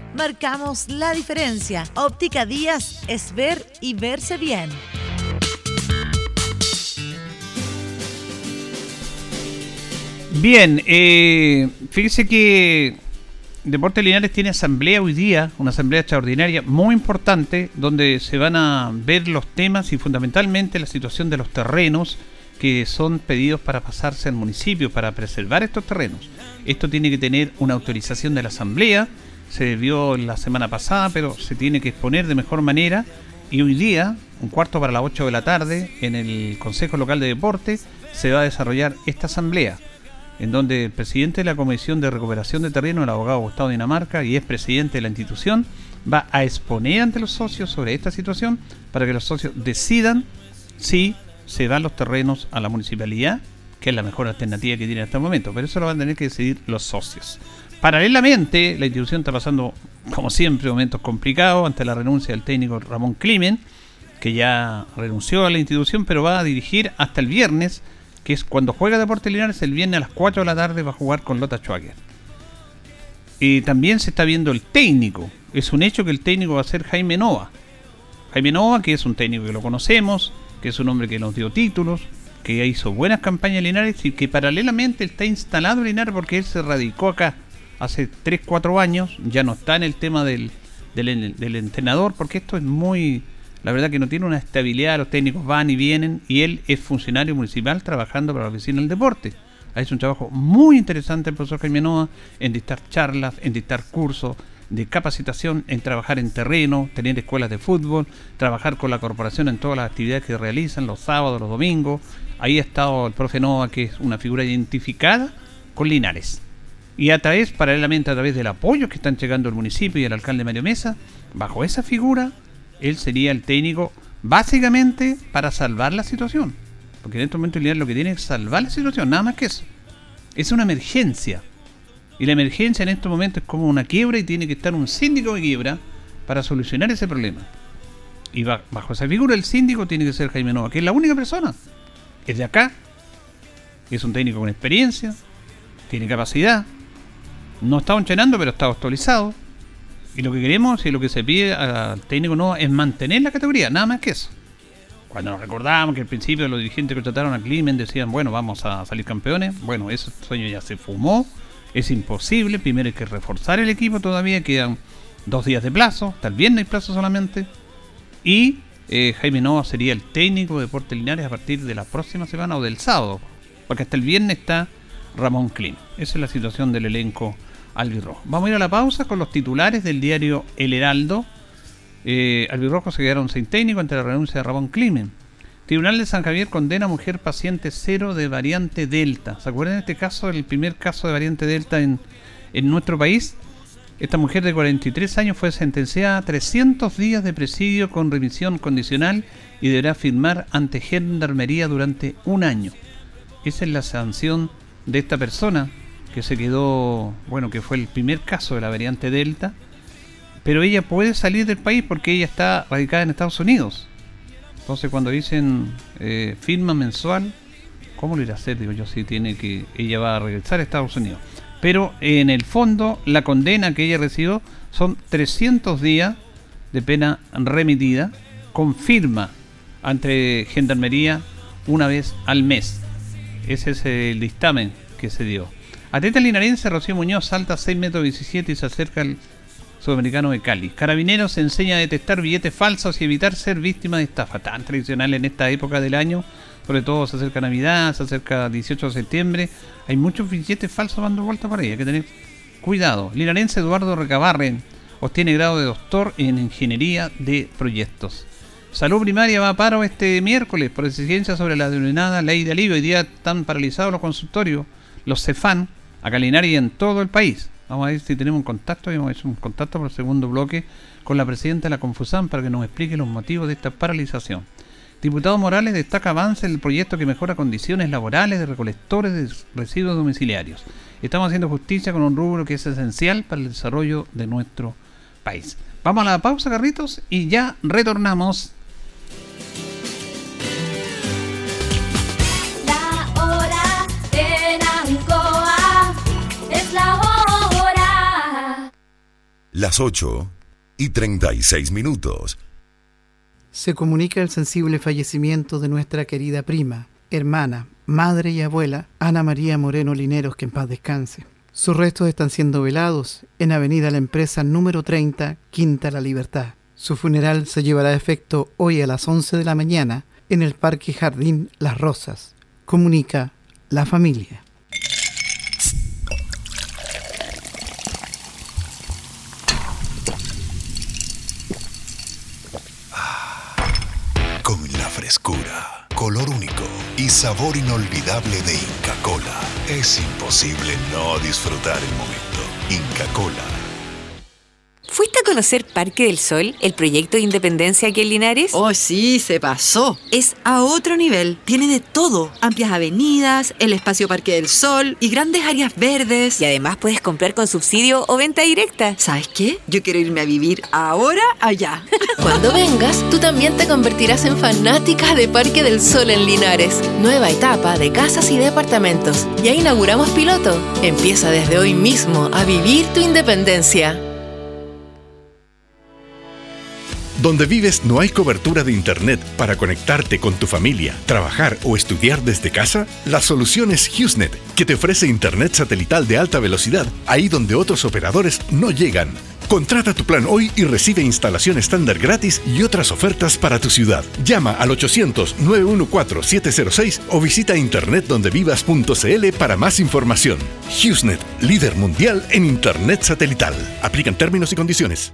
[0.15, 1.85] Marcamos la diferencia.
[1.95, 4.69] Óptica Díaz es ver y verse bien.
[10.41, 12.97] Bien, eh, fíjese que
[13.63, 18.91] Deportes Linares tiene asamblea hoy día, una asamblea extraordinaria muy importante, donde se van a
[18.91, 22.17] ver los temas y fundamentalmente la situación de los terrenos
[22.59, 26.29] que son pedidos para pasarse al municipio, para preservar estos terrenos.
[26.65, 29.07] Esto tiene que tener una autorización de la asamblea,
[29.51, 33.05] se vio la semana pasada, pero se tiene que exponer de mejor manera
[33.51, 37.19] y hoy día, un cuarto para las 8 de la tarde, en el Consejo Local
[37.19, 39.77] de Deportes, se va a desarrollar esta asamblea
[40.39, 44.23] en donde el presidente de la Comisión de Recuperación de Terreno, el abogado Gustavo Dinamarca,
[44.23, 45.65] y es presidente de la institución,
[46.11, 48.57] va a exponer ante los socios sobre esta situación
[48.91, 50.23] para que los socios decidan
[50.77, 51.13] si
[51.45, 53.41] se dan los terrenos a la municipalidad,
[53.81, 55.99] que es la mejor alternativa que tiene en este momento, pero eso lo van a
[55.99, 57.37] tener que decidir los socios.
[57.81, 59.73] Paralelamente, la institución está pasando,
[60.13, 63.57] como siempre, momentos complicados ante la renuncia del técnico Ramón Climen,
[64.19, 67.81] que ya renunció a la institución, pero va a dirigir hasta el viernes
[68.23, 70.91] que es cuando juega Deportes Linares el viernes a las 4 de la tarde va
[70.91, 71.95] a jugar con Lota Schwager.
[73.39, 75.31] Y también se está viendo el técnico.
[75.53, 77.49] Es un hecho que el técnico va a ser Jaime Nova.
[78.33, 81.33] Jaime Nova, que es un técnico que lo conocemos, que es un hombre que nos
[81.33, 82.01] dio títulos,
[82.43, 86.61] que hizo buenas campañas Linares y que paralelamente está instalado en Linares porque él se
[86.61, 87.35] radicó acá
[87.81, 89.17] hace 3-4 años.
[89.25, 90.51] Ya no está en el tema del,
[90.95, 93.23] del, del entrenador porque esto es muy
[93.63, 96.79] la verdad que no tiene una estabilidad, los técnicos van y vienen y él es
[96.79, 99.33] funcionario municipal trabajando para la oficina del deporte.
[99.75, 103.83] Ha hecho un trabajo muy interesante el profesor Jaime Noa en dictar charlas, en dictar
[103.83, 104.35] cursos
[104.69, 109.57] de capacitación, en trabajar en terreno, tener escuelas de fútbol, trabajar con la corporación en
[109.57, 112.01] todas las actividades que realizan, los sábados, los domingos.
[112.39, 115.31] Ahí ha estado el profe Nova, que es una figura identificada
[115.75, 116.41] con Linares.
[117.01, 120.13] Y a través, paralelamente a través del apoyo que están llegando el municipio y el
[120.13, 120.95] alcalde Mario Mesa,
[121.33, 122.31] bajo esa figura
[122.79, 126.53] él sería el técnico básicamente para salvar la situación.
[127.01, 129.45] Porque en este momento el lo que tiene es salvar la situación, nada más que
[129.45, 129.63] eso.
[130.35, 131.41] Es una emergencia.
[132.19, 134.87] Y la emergencia en este momento es como una quiebra y tiene que estar un
[134.87, 135.79] síndico de quiebra
[136.27, 137.41] para solucionar ese problema.
[138.31, 141.15] Y bajo esa figura el síndico tiene que ser Jaime Nova, que es la única
[141.15, 141.51] persona.
[142.27, 142.71] Es de acá.
[143.89, 145.15] Es un técnico con experiencia.
[145.89, 146.63] Tiene capacidad.
[147.61, 149.33] No está entrenando, pero está actualizado.
[150.15, 153.31] Y lo que queremos y lo que se pide al técnico nuevo es mantener la
[153.31, 154.29] categoría, nada más que eso.
[155.07, 158.65] Cuando nos recordamos que al principio los dirigentes que trataron a Climen decían, bueno, vamos
[158.65, 161.27] a salir campeones, bueno, ese sueño ya se fumó,
[161.73, 164.77] es imposible, primero hay que reforzar el equipo todavía, quedan
[165.25, 167.45] dos días de plazo, hasta el viernes hay plazo solamente,
[168.23, 172.25] y eh, Jaime Nova sería el técnico de Deportes Linares a partir de la próxima
[172.25, 173.19] semana o del sábado,
[173.67, 174.69] porque hasta el viernes está
[175.15, 175.79] Ramón Climen.
[175.97, 177.35] Esa es la situación del elenco
[177.75, 178.21] albirrojo.
[178.25, 181.25] Vamos a ir a la pausa con los titulares del diario El Heraldo.
[182.03, 185.11] Eh, se quedaron sin técnico ante la renuncia de Ramón Climen.
[185.65, 189.39] Tribunal de San Javier condena a mujer paciente cero de variante Delta.
[189.39, 191.99] ¿Se acuerdan de este caso, el primer caso de variante Delta en,
[192.53, 193.35] en nuestro país?
[193.99, 199.23] Esta mujer de 43 años fue sentenciada a 300 días de presidio con remisión condicional
[199.61, 202.73] y deberá firmar ante Gendarmería durante un año.
[203.45, 204.49] Esa es la sanción
[204.87, 205.69] de esta persona
[206.13, 209.53] que se quedó, bueno, que fue el primer caso de la variante Delta,
[210.43, 213.87] pero ella puede salir del país porque ella está radicada en Estados Unidos.
[214.59, 217.33] Entonces cuando dicen eh, firma mensual,
[217.95, 218.57] ¿cómo lo irá a hacer?
[218.57, 221.19] Digo yo, si tiene que, ella va a regresar a Estados Unidos.
[221.61, 226.15] Pero en el fondo, la condena que ella recibió son 300 días
[226.73, 228.11] de pena remitida,
[228.53, 229.29] con firma
[229.83, 231.21] ante Gendarmería
[231.67, 232.81] una vez al mes.
[233.47, 235.47] Ese es el dictamen que se dio.
[235.91, 239.17] Atleta linarense Rocío Muñoz salta 6 metros 17 y se acerca al
[239.81, 240.69] sudamericano de Cali.
[240.69, 245.25] Carabineros enseña a detectar billetes falsos y evitar ser víctima de estafa tan tradicional en
[245.25, 246.23] esta época del año.
[246.65, 249.49] Sobre todo se acerca Navidad, se acerca 18 de septiembre.
[249.85, 252.05] Hay muchos billetes falsos dando vuelta por ahí, hay que tener
[252.61, 253.11] cuidado.
[253.13, 254.63] Linarense Eduardo Recabarren
[255.01, 258.25] obtiene grado de doctor en Ingeniería de Proyectos.
[258.71, 262.75] Salud primaria va a paro este miércoles por exigencia sobre la denominada ley de alivio.
[262.75, 264.65] Hoy día están paralizados los consultorios,
[265.03, 265.67] los CEFAN,
[266.01, 267.49] a Calinari y en todo el país.
[267.69, 270.65] Vamos a ver si tenemos un contacto, hemos hecho un contacto por el segundo bloque
[271.03, 274.43] con la presidenta de la Confusan para que nos explique los motivos de esta paralización.
[275.01, 279.95] Diputado Morales destaca avance en el proyecto que mejora condiciones laborales de recolectores de residuos
[279.95, 280.63] domiciliarios.
[281.01, 284.75] Estamos haciendo justicia con un rubro que es esencial para el desarrollo de nuestro
[285.23, 285.57] país.
[285.83, 288.51] Vamos a la pausa, Carritos, y ya retornamos
[299.61, 300.27] las 8
[300.77, 302.39] y 36 minutos.
[303.51, 309.59] Se comunica el sensible fallecimiento de nuestra querida prima, hermana, madre y abuela, Ana María
[309.59, 311.27] Moreno Lineros, que en paz descanse.
[311.51, 316.55] Sus restos están siendo velados en Avenida La Empresa número 30, Quinta La Libertad.
[316.73, 320.55] Su funeral se llevará a efecto hoy a las 11 de la mañana en el
[320.55, 322.33] Parque Jardín Las Rosas.
[322.65, 323.33] Comunica
[323.69, 324.43] la familia.
[335.11, 336.63] Frescura, color único
[336.95, 342.39] y sabor inolvidable de Inca Cola, es imposible no disfrutar el momento.
[342.69, 343.60] Inca Cola
[344.91, 348.51] ¿Fuiste a conocer Parque del Sol, el proyecto de independencia aquí en Linares?
[348.53, 349.97] Oh, sí, se pasó.
[350.11, 351.37] Es a otro nivel.
[351.45, 352.29] Tiene de todo.
[352.41, 356.41] Amplias avenidas, el espacio Parque del Sol y grandes áreas verdes.
[356.41, 358.93] Y además puedes comprar con subsidio o venta directa.
[358.97, 359.59] ¿Sabes qué?
[359.65, 361.85] Yo quiero irme a vivir ahora allá.
[362.21, 366.81] Cuando vengas, tú también te convertirás en fanática de Parque del Sol en Linares.
[366.99, 369.25] Nueva etapa de casas y departamentos.
[369.41, 370.61] Ya inauguramos piloto.
[370.83, 374.10] Empieza desde hoy mismo a vivir tu independencia.
[377.21, 382.23] Donde vives no hay cobertura de Internet para conectarte con tu familia, trabajar o estudiar
[382.23, 382.87] desde casa.
[383.05, 387.85] La solución es HughesNet, que te ofrece Internet satelital de alta velocidad ahí donde otros
[387.85, 389.09] operadores no llegan.
[389.47, 394.05] Contrata tu plan hoy y recibe instalación estándar gratis y otras ofertas para tu ciudad.
[394.23, 400.39] Llama al 800-914-706 o visita internetdondevivas.cl para más información.
[400.69, 403.53] HughesNet, líder mundial en Internet satelital.
[403.81, 405.11] Aplican términos y condiciones.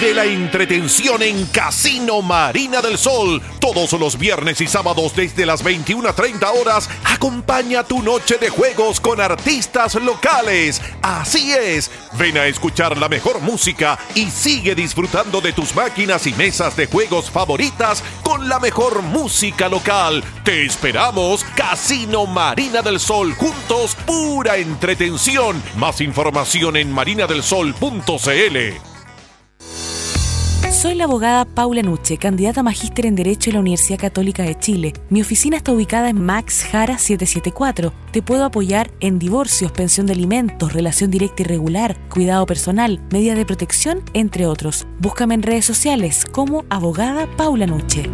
[0.00, 3.40] Vive la entretención en Casino Marina del Sol.
[3.60, 9.22] Todos los viernes y sábados desde las 21.30 horas, acompaña tu noche de juegos con
[9.22, 10.82] artistas locales.
[11.00, 16.34] Así es, ven a escuchar la mejor música y sigue disfrutando de tus máquinas y
[16.34, 20.22] mesas de juegos favoritas con la mejor música local.
[20.44, 25.62] Te esperamos, Casino Marina del Sol, juntos, pura entretención.
[25.76, 28.95] Más información en marinadelsol.cl.
[30.86, 34.56] Soy la abogada Paula Nuche, candidata a magíster en Derecho en la Universidad Católica de
[34.56, 34.92] Chile.
[35.10, 37.92] Mi oficina está ubicada en Max Jara 774.
[38.12, 43.36] Te puedo apoyar en divorcios, pensión de alimentos, relación directa y regular, cuidado personal, medidas
[43.36, 44.86] de protección, entre otros.
[45.00, 48.08] Búscame en redes sociales como abogada Paula Nuche.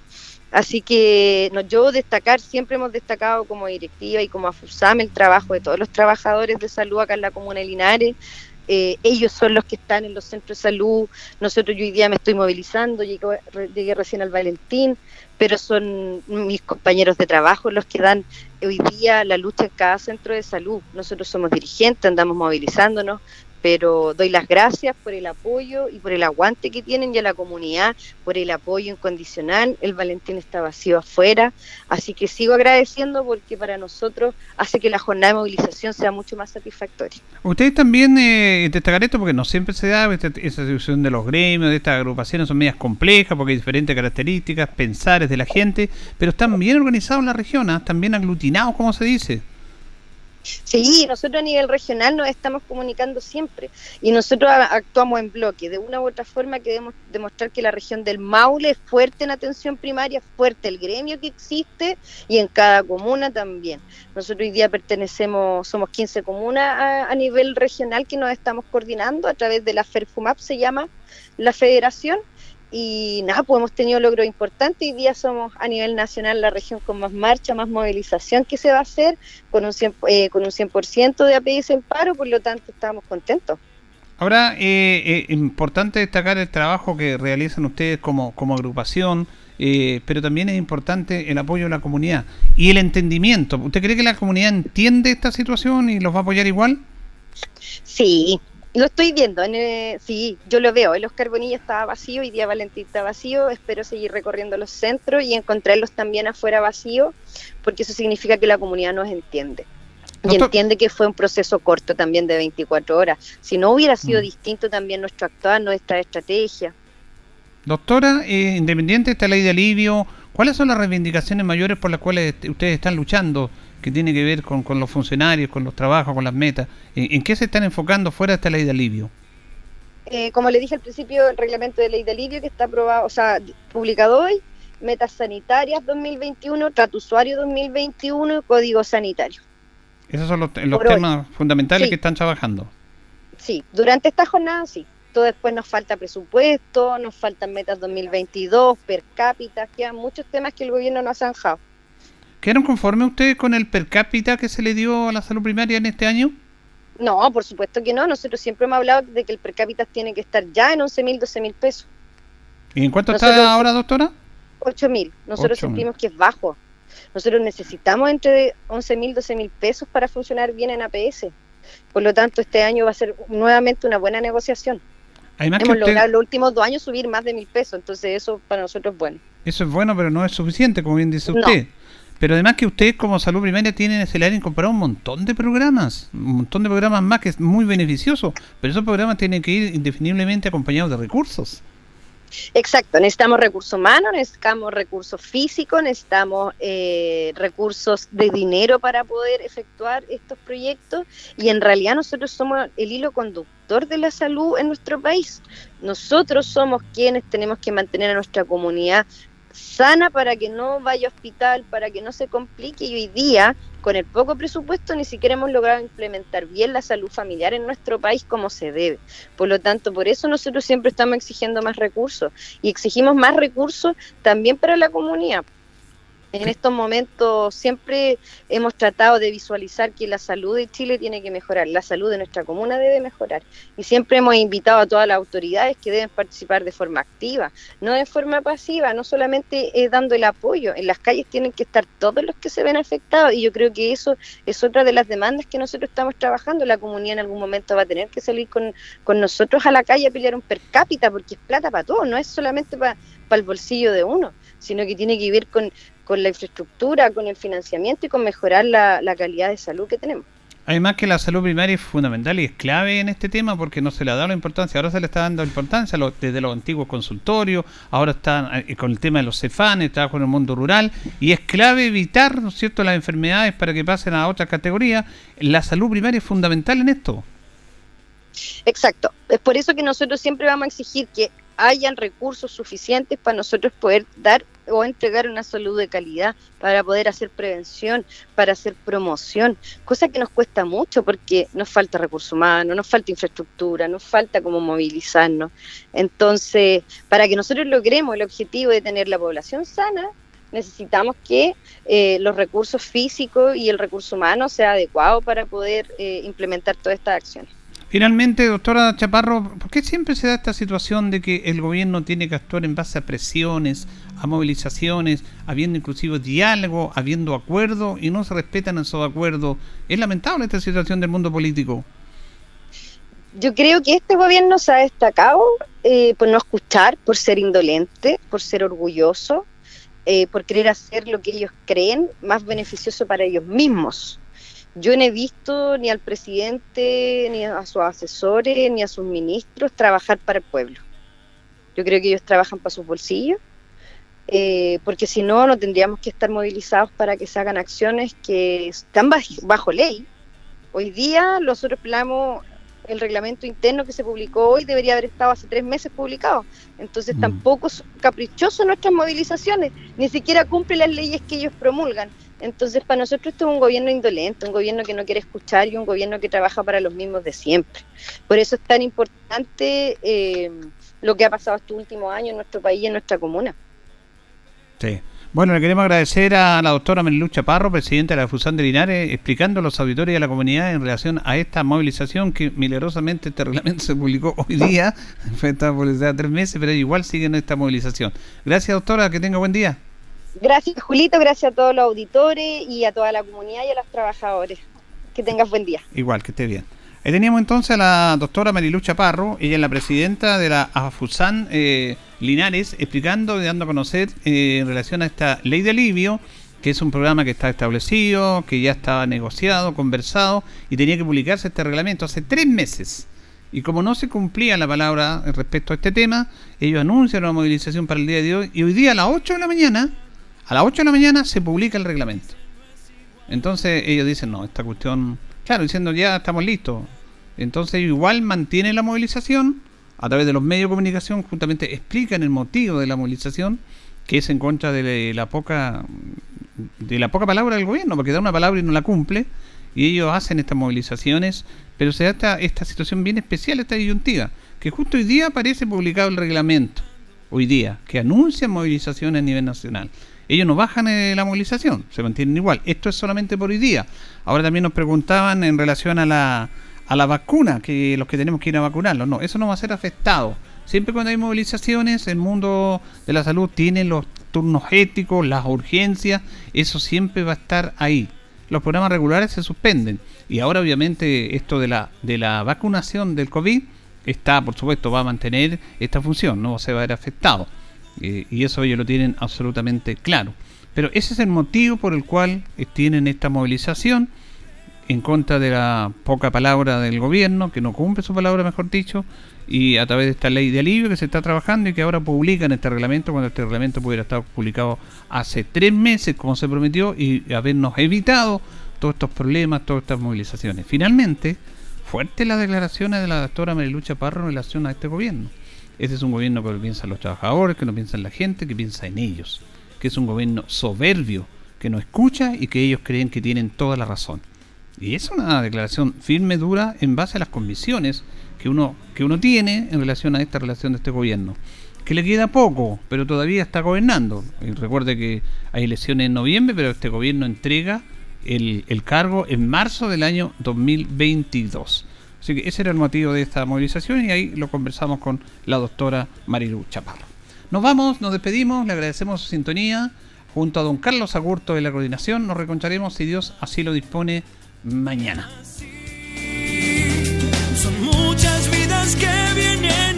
[0.51, 5.61] Así que yo destacar, siempre hemos destacado como directiva y como AFUSAM el trabajo de
[5.61, 8.16] todos los trabajadores de salud acá en la comuna de Linares.
[8.70, 11.09] Eh, ellos son los que están en los centros de salud.
[11.41, 13.41] Nosotros yo hoy día me estoy movilizando, llegué,
[13.74, 14.97] llegué recién al Valentín,
[15.39, 18.24] pero son mis compañeros de trabajo los que dan
[18.62, 20.82] hoy día la lucha en cada centro de salud.
[20.93, 23.20] Nosotros somos dirigentes, andamos movilizándonos,
[23.63, 27.23] pero doy las gracias por el apoyo y por el aguante que tienen y a
[27.23, 29.77] la comunidad, por el apoyo incondicional.
[29.81, 31.53] El Valentín está vacío afuera,
[31.89, 36.37] así que sigo agradeciendo porque para nosotros hace que la jornada de movilización sea mucho
[36.37, 37.21] más satisfactoria.
[37.43, 41.27] Ustedes también eh, destacar esto porque no siempre se da esta, esa situación de los
[41.27, 45.91] gremios, de estas agrupaciones son medias complejas porque hay diferentes características, pensares de la gente,
[46.19, 47.79] pero están bien organizados en la región, ¿ah?
[47.79, 49.43] están bien aglutinados, como se dice.
[50.43, 53.70] Sí, nosotros a nivel regional nos estamos comunicando siempre
[54.01, 55.68] y nosotros actuamos en bloque.
[55.68, 59.30] De una u otra forma queremos demostrar que la región del Maule es fuerte en
[59.30, 63.80] atención primaria, fuerte el gremio que existe y en cada comuna también.
[64.14, 69.28] Nosotros hoy día pertenecemos, somos 15 comunas a, a nivel regional que nos estamos coordinando
[69.28, 70.89] a través de la FERFUMAP, se llama
[71.36, 72.18] la federación
[72.71, 74.89] y nada, pues hemos tenido logros importantes.
[74.89, 78.71] Hoy día somos a nivel nacional la región con más marcha, más movilización que se
[78.71, 79.19] va a hacer,
[79.51, 80.71] con un 100%, eh, con un 100
[81.19, 83.59] de APIs en paro, por lo tanto estamos contentos.
[84.19, 89.29] Ahora, eh, eh, importante destacar el trabajo que realizan ustedes como, como agrupación,
[89.61, 92.25] eh, pero también es importante el apoyo de la comunidad
[92.57, 93.59] y el entendimiento.
[93.59, 96.81] ¿Usted cree que la comunidad entiende esta situación y los va a apoyar igual?
[97.85, 98.41] Sí,
[98.75, 100.95] lo estoy viendo, en sí, yo lo veo.
[100.95, 103.49] El Oscar Bonilla estaba vacío, y día Valentín está vacío.
[103.49, 107.14] Espero seguir recorriendo los centros y encontrarlos también afuera vacío,
[107.64, 109.64] porque eso significa que la comunidad nos entiende.
[110.29, 113.19] Y entiende que fue un proceso corto también de 24 horas.
[113.41, 114.23] Si no hubiera sido mm.
[114.23, 116.75] distinto también nuestro actuar, nuestra estrategia.
[117.64, 122.01] Doctora, eh, independiente de esta ley de alivio, ¿cuáles son las reivindicaciones mayores por las
[122.01, 123.51] cuales ustedes están luchando?
[123.81, 126.68] Que tiene que ver con, los funcionarios, con los trabajos, con las metas.
[126.95, 129.11] ¿En, qué se están enfocando fuera de esta ley de alivio?
[130.07, 133.07] Eh, como le dije al principio, el reglamento de ley de alivio que está aprobado,
[133.07, 133.39] o sea,
[133.72, 134.41] publicado hoy,
[134.81, 139.43] metas sanitarias 2021, trato usuario 2021 y código sanitario.
[140.09, 142.66] Esos son los, temas fundamentales que están trabajando.
[143.37, 144.87] Sí, durante esta jornada sí.
[145.12, 150.64] Todo después nos falta presupuesto, nos faltan metas 2022, per cápita, quedan muchos temas que
[150.64, 151.59] el gobierno no ha zanjado.
[152.41, 155.76] ¿Quedaron conformes ustedes con el per cápita que se le dio a la salud primaria
[155.76, 156.32] en este año?
[156.99, 158.07] No, por supuesto que no.
[158.07, 161.03] Nosotros siempre hemos hablado de que el per cápita tiene que estar ya en 11
[161.03, 161.86] mil, 12 mil pesos.
[162.74, 164.12] ¿Y en cuánto está ahora, doctora?
[164.61, 165.12] 8 mil.
[165.26, 166.57] Nosotros sentimos que es bajo.
[167.14, 171.26] Nosotros necesitamos entre 11 mil, 12 mil pesos para funcionar bien en APS.
[171.93, 174.80] Por lo tanto, este año va a ser nuevamente una buena negociación.
[175.39, 178.62] Hemos logrado en los últimos dos años subir más de mil pesos, entonces eso para
[178.62, 179.18] nosotros es bueno.
[179.45, 181.68] Eso es bueno, pero no es suficiente, como bien dice usted.
[182.19, 186.11] Pero además que ustedes como salud primaria tienen ese área incorporado un montón de programas,
[186.12, 189.75] un montón de programas más que es muy beneficioso, pero esos programas tienen que ir
[189.75, 191.62] indefiniblemente acompañados de recursos.
[192.55, 200.05] Exacto, necesitamos recursos humanos, necesitamos recursos físicos, necesitamos eh, recursos de dinero para poder efectuar
[200.09, 201.07] estos proyectos
[201.37, 205.43] y en realidad nosotros somos el hilo conductor de la salud en nuestro país.
[205.81, 209.07] Nosotros somos quienes tenemos que mantener a nuestra comunidad
[209.53, 212.84] sana para que no vaya a hospital, para que no se complique.
[212.84, 217.11] Y hoy día con el poco presupuesto ni siquiera hemos logrado implementar bien la salud
[217.11, 218.99] familiar en nuestro país como se debe.
[219.36, 222.32] Por lo tanto, por eso nosotros siempre estamos exigiendo más recursos.
[222.62, 225.44] Y exigimos más recursos también para la comunidad
[226.43, 228.18] en estos momentos siempre
[228.49, 232.18] hemos tratado de visualizar que la salud de Chile tiene que mejorar, la salud de
[232.18, 233.43] nuestra comuna debe mejorar.
[233.76, 237.93] Y siempre hemos invitado a todas las autoridades que deben participar de forma activa, no
[237.93, 242.22] de forma pasiva, no solamente dando el apoyo, en las calles tienen que estar todos
[242.24, 244.16] los que se ven afectados y yo creo que eso
[244.47, 247.82] es otra de las demandas que nosotros estamos trabajando, la comunidad en algún momento va
[247.82, 248.74] a tener que salir con,
[249.05, 252.07] con nosotros a la calle a pelear un per cápita porque es plata para todos,
[252.07, 252.97] no es solamente para
[253.30, 255.71] el bolsillo de uno, sino que tiene que ver con,
[256.09, 260.25] con la infraestructura, con el financiamiento y con mejorar la, calidad de salud que tenemos.
[260.65, 263.91] Además que la salud primaria es fundamental y es clave en este tema porque no
[263.91, 266.89] se le ha dado la importancia, ahora se le está dando importancia desde los antiguos
[266.89, 270.93] consultorios, ahora está eh, con el tema de los cefanes, trabajo en el mundo rural
[271.21, 275.05] y es clave evitar, ¿no es cierto?, las enfermedades para que pasen a otra categoría.
[275.41, 277.23] La salud primaria es fundamental en esto.
[278.65, 283.37] Exacto, es por eso que nosotros siempre vamos a exigir que hayan recursos suficientes para
[283.37, 288.05] nosotros poder dar o entregar una salud de calidad, para poder hacer prevención,
[288.35, 293.11] para hacer promoción, cosa que nos cuesta mucho porque nos falta recursos humanos, nos falta
[293.11, 295.51] infraestructura, nos falta cómo movilizarnos.
[295.93, 300.09] Entonces, para que nosotros logremos el objetivo de tener la población sana,
[300.53, 301.55] necesitamos que
[301.85, 306.99] eh, los recursos físicos y el recurso humano sea adecuado para poder eh, implementar todas
[306.99, 307.58] estas acciones.
[307.91, 312.28] Finalmente, doctora Chaparro, ¿por qué siempre se da esta situación de que el gobierno tiene
[312.28, 318.24] que actuar en base a presiones, a movilizaciones, habiendo inclusive diálogo, habiendo acuerdo y no
[318.24, 319.57] se respetan esos acuerdos?
[319.89, 321.82] Es lamentable esta situación del mundo político.
[323.41, 325.43] Yo creo que este gobierno se ha destacado
[325.82, 329.47] eh, por no escuchar, por ser indolente, por ser orgulloso,
[330.05, 334.18] eh, por querer hacer lo que ellos creen más beneficioso para ellos mismos
[334.81, 339.72] yo no he visto ni al presidente, ni a sus asesores, ni a sus ministros
[339.72, 340.81] trabajar para el pueblo.
[341.76, 343.39] Yo creo que ellos trabajan para sus bolsillos,
[344.26, 348.68] eh, porque si no, no tendríamos que estar movilizados para que se hagan acciones que
[348.68, 349.11] están
[349.43, 350.07] bajo, ley.
[350.72, 352.45] Hoy día nosotros hablamos
[352.89, 356.45] el reglamento interno que se publicó hoy debería haber estado hace tres meses publicado.
[356.79, 357.20] Entonces mm.
[357.20, 362.11] tampoco son caprichosos nuestras movilizaciones, ni siquiera cumplen las leyes que ellos promulgan.
[362.41, 365.76] Entonces, para nosotros esto es un gobierno indolente, un gobierno que no quiere escuchar y
[365.76, 367.82] un gobierno que trabaja para los mismos de siempre.
[368.26, 370.51] Por eso es tan importante eh,
[371.03, 373.55] lo que ha pasado estos últimos años en nuestro país y en nuestra comuna.
[374.78, 375.01] Sí.
[375.30, 379.12] Bueno, le queremos agradecer a la doctora Melilucha Parro, presidenta de la Fusión de Linares,
[379.12, 383.28] explicando a los auditores y a la comunidad en relación a esta movilización que milagrosamente
[383.28, 384.95] este reglamento se publicó hoy día,
[385.36, 388.11] fue esta publicidad tres meses, pero igual siguen esta movilización.
[388.47, 389.78] Gracias, doctora, que tenga buen día.
[390.41, 393.86] Gracias, Julito, gracias a todos los auditores y a toda la comunidad y a los
[393.91, 394.59] trabajadores.
[395.14, 395.80] Que tengas buen día.
[395.95, 396.64] Igual, que esté bien.
[397.05, 401.49] Ahí teníamos entonces a la doctora Marilucha Parro, ella es la presidenta de la AFUSAN
[401.51, 406.20] eh, Linares, explicando y dando a conocer eh, en relación a esta ley de alivio,
[406.61, 411.05] que es un programa que está establecido, que ya estaba negociado, conversado, y tenía que
[411.05, 413.07] publicarse este reglamento hace tres meses.
[413.51, 416.28] Y como no se cumplía la palabra respecto a este tema,
[416.61, 419.34] ellos anuncian una movilización para el día de hoy, y hoy día a las 8
[419.34, 419.91] de la mañana
[420.49, 422.34] a las 8 de la mañana se publica el reglamento.
[423.28, 426.84] Entonces ellos dicen, no, esta cuestión, claro, diciendo ya estamos listos.
[427.36, 429.61] Entonces igual mantienen la movilización
[429.99, 433.59] a través de los medios de comunicación, justamente explican el motivo de la movilización,
[434.07, 435.84] que es en contra de la poca
[436.78, 439.26] de la poca palabra del gobierno, porque da una palabra y no la cumple,
[439.74, 441.44] y ellos hacen estas movilizaciones,
[441.76, 445.66] pero se da esta, esta situación bien especial, esta disyuntiva, que justo hoy día aparece
[445.66, 446.82] publicado el reglamento,
[447.30, 449.90] hoy día, que anuncia movilizaciones a nivel nacional
[450.29, 452.61] ellos no bajan eh, la movilización, se mantienen igual.
[452.64, 453.87] Esto es solamente por hoy día.
[454.24, 456.51] Ahora también nos preguntaban en relación a la,
[456.87, 459.09] a la vacuna, que los que tenemos que ir a vacunarlos.
[459.09, 460.37] No, eso no va a ser afectado.
[460.66, 466.20] Siempre cuando hay movilizaciones, el mundo de la salud tiene los turnos éticos, las urgencias,
[466.53, 468.09] eso siempre va a estar ahí.
[468.51, 469.99] Los programas regulares se suspenden.
[470.29, 473.62] Y ahora obviamente esto de la, de la vacunación del COVID
[474.05, 477.47] está, por supuesto, va a mantener esta función, no se va a ver afectado.
[478.01, 480.32] Eh, y eso ellos lo tienen absolutamente claro.
[480.74, 484.09] Pero ese es el motivo por el cual tienen esta movilización
[484.88, 489.05] en contra de la poca palabra del gobierno, que no cumple su palabra, mejor dicho,
[489.46, 492.01] y a través de esta ley de alivio que se está trabajando y que ahora
[492.01, 494.78] publican este reglamento, cuando este reglamento pudiera estar publicado
[495.11, 498.40] hace tres meses, como se prometió, y habernos evitado
[498.78, 500.64] todos estos problemas, todas estas movilizaciones.
[500.66, 501.36] Finalmente,
[501.84, 505.28] fuerte las declaraciones de la doctora Marilucha Parro en relación a este gobierno
[505.79, 508.11] Este es un gobierno que no piensa en los trabajadores, que no piensa en la
[508.11, 509.41] gente, que piensa en ellos.
[509.79, 511.26] Que es un gobierno soberbio,
[511.61, 514.20] que no escucha y que ellos creen que tienen toda la razón.
[514.81, 518.03] Y es una declaración firme, dura, en base a las convicciones
[518.39, 521.37] que uno, que uno tiene en relación a esta relación de este gobierno.
[521.85, 524.24] Que le queda poco, pero todavía está gobernando.
[524.41, 525.22] Y recuerde que
[525.53, 527.83] hay elecciones en noviembre, pero este gobierno entrega
[528.24, 531.87] el, el cargo en marzo del año 2022.
[532.21, 535.57] Así que ese era el motivo de esta movilización y ahí lo conversamos con la
[535.57, 537.07] doctora Marilu Chaparro.
[537.51, 539.91] Nos vamos, nos despedimos, le agradecemos su sintonía.
[540.35, 544.23] Junto a don Carlos Agurto de la coordinación, nos reconcharemos si Dios así lo dispone
[544.62, 545.29] mañana.
[547.57, 549.97] Son muchas vidas que vienen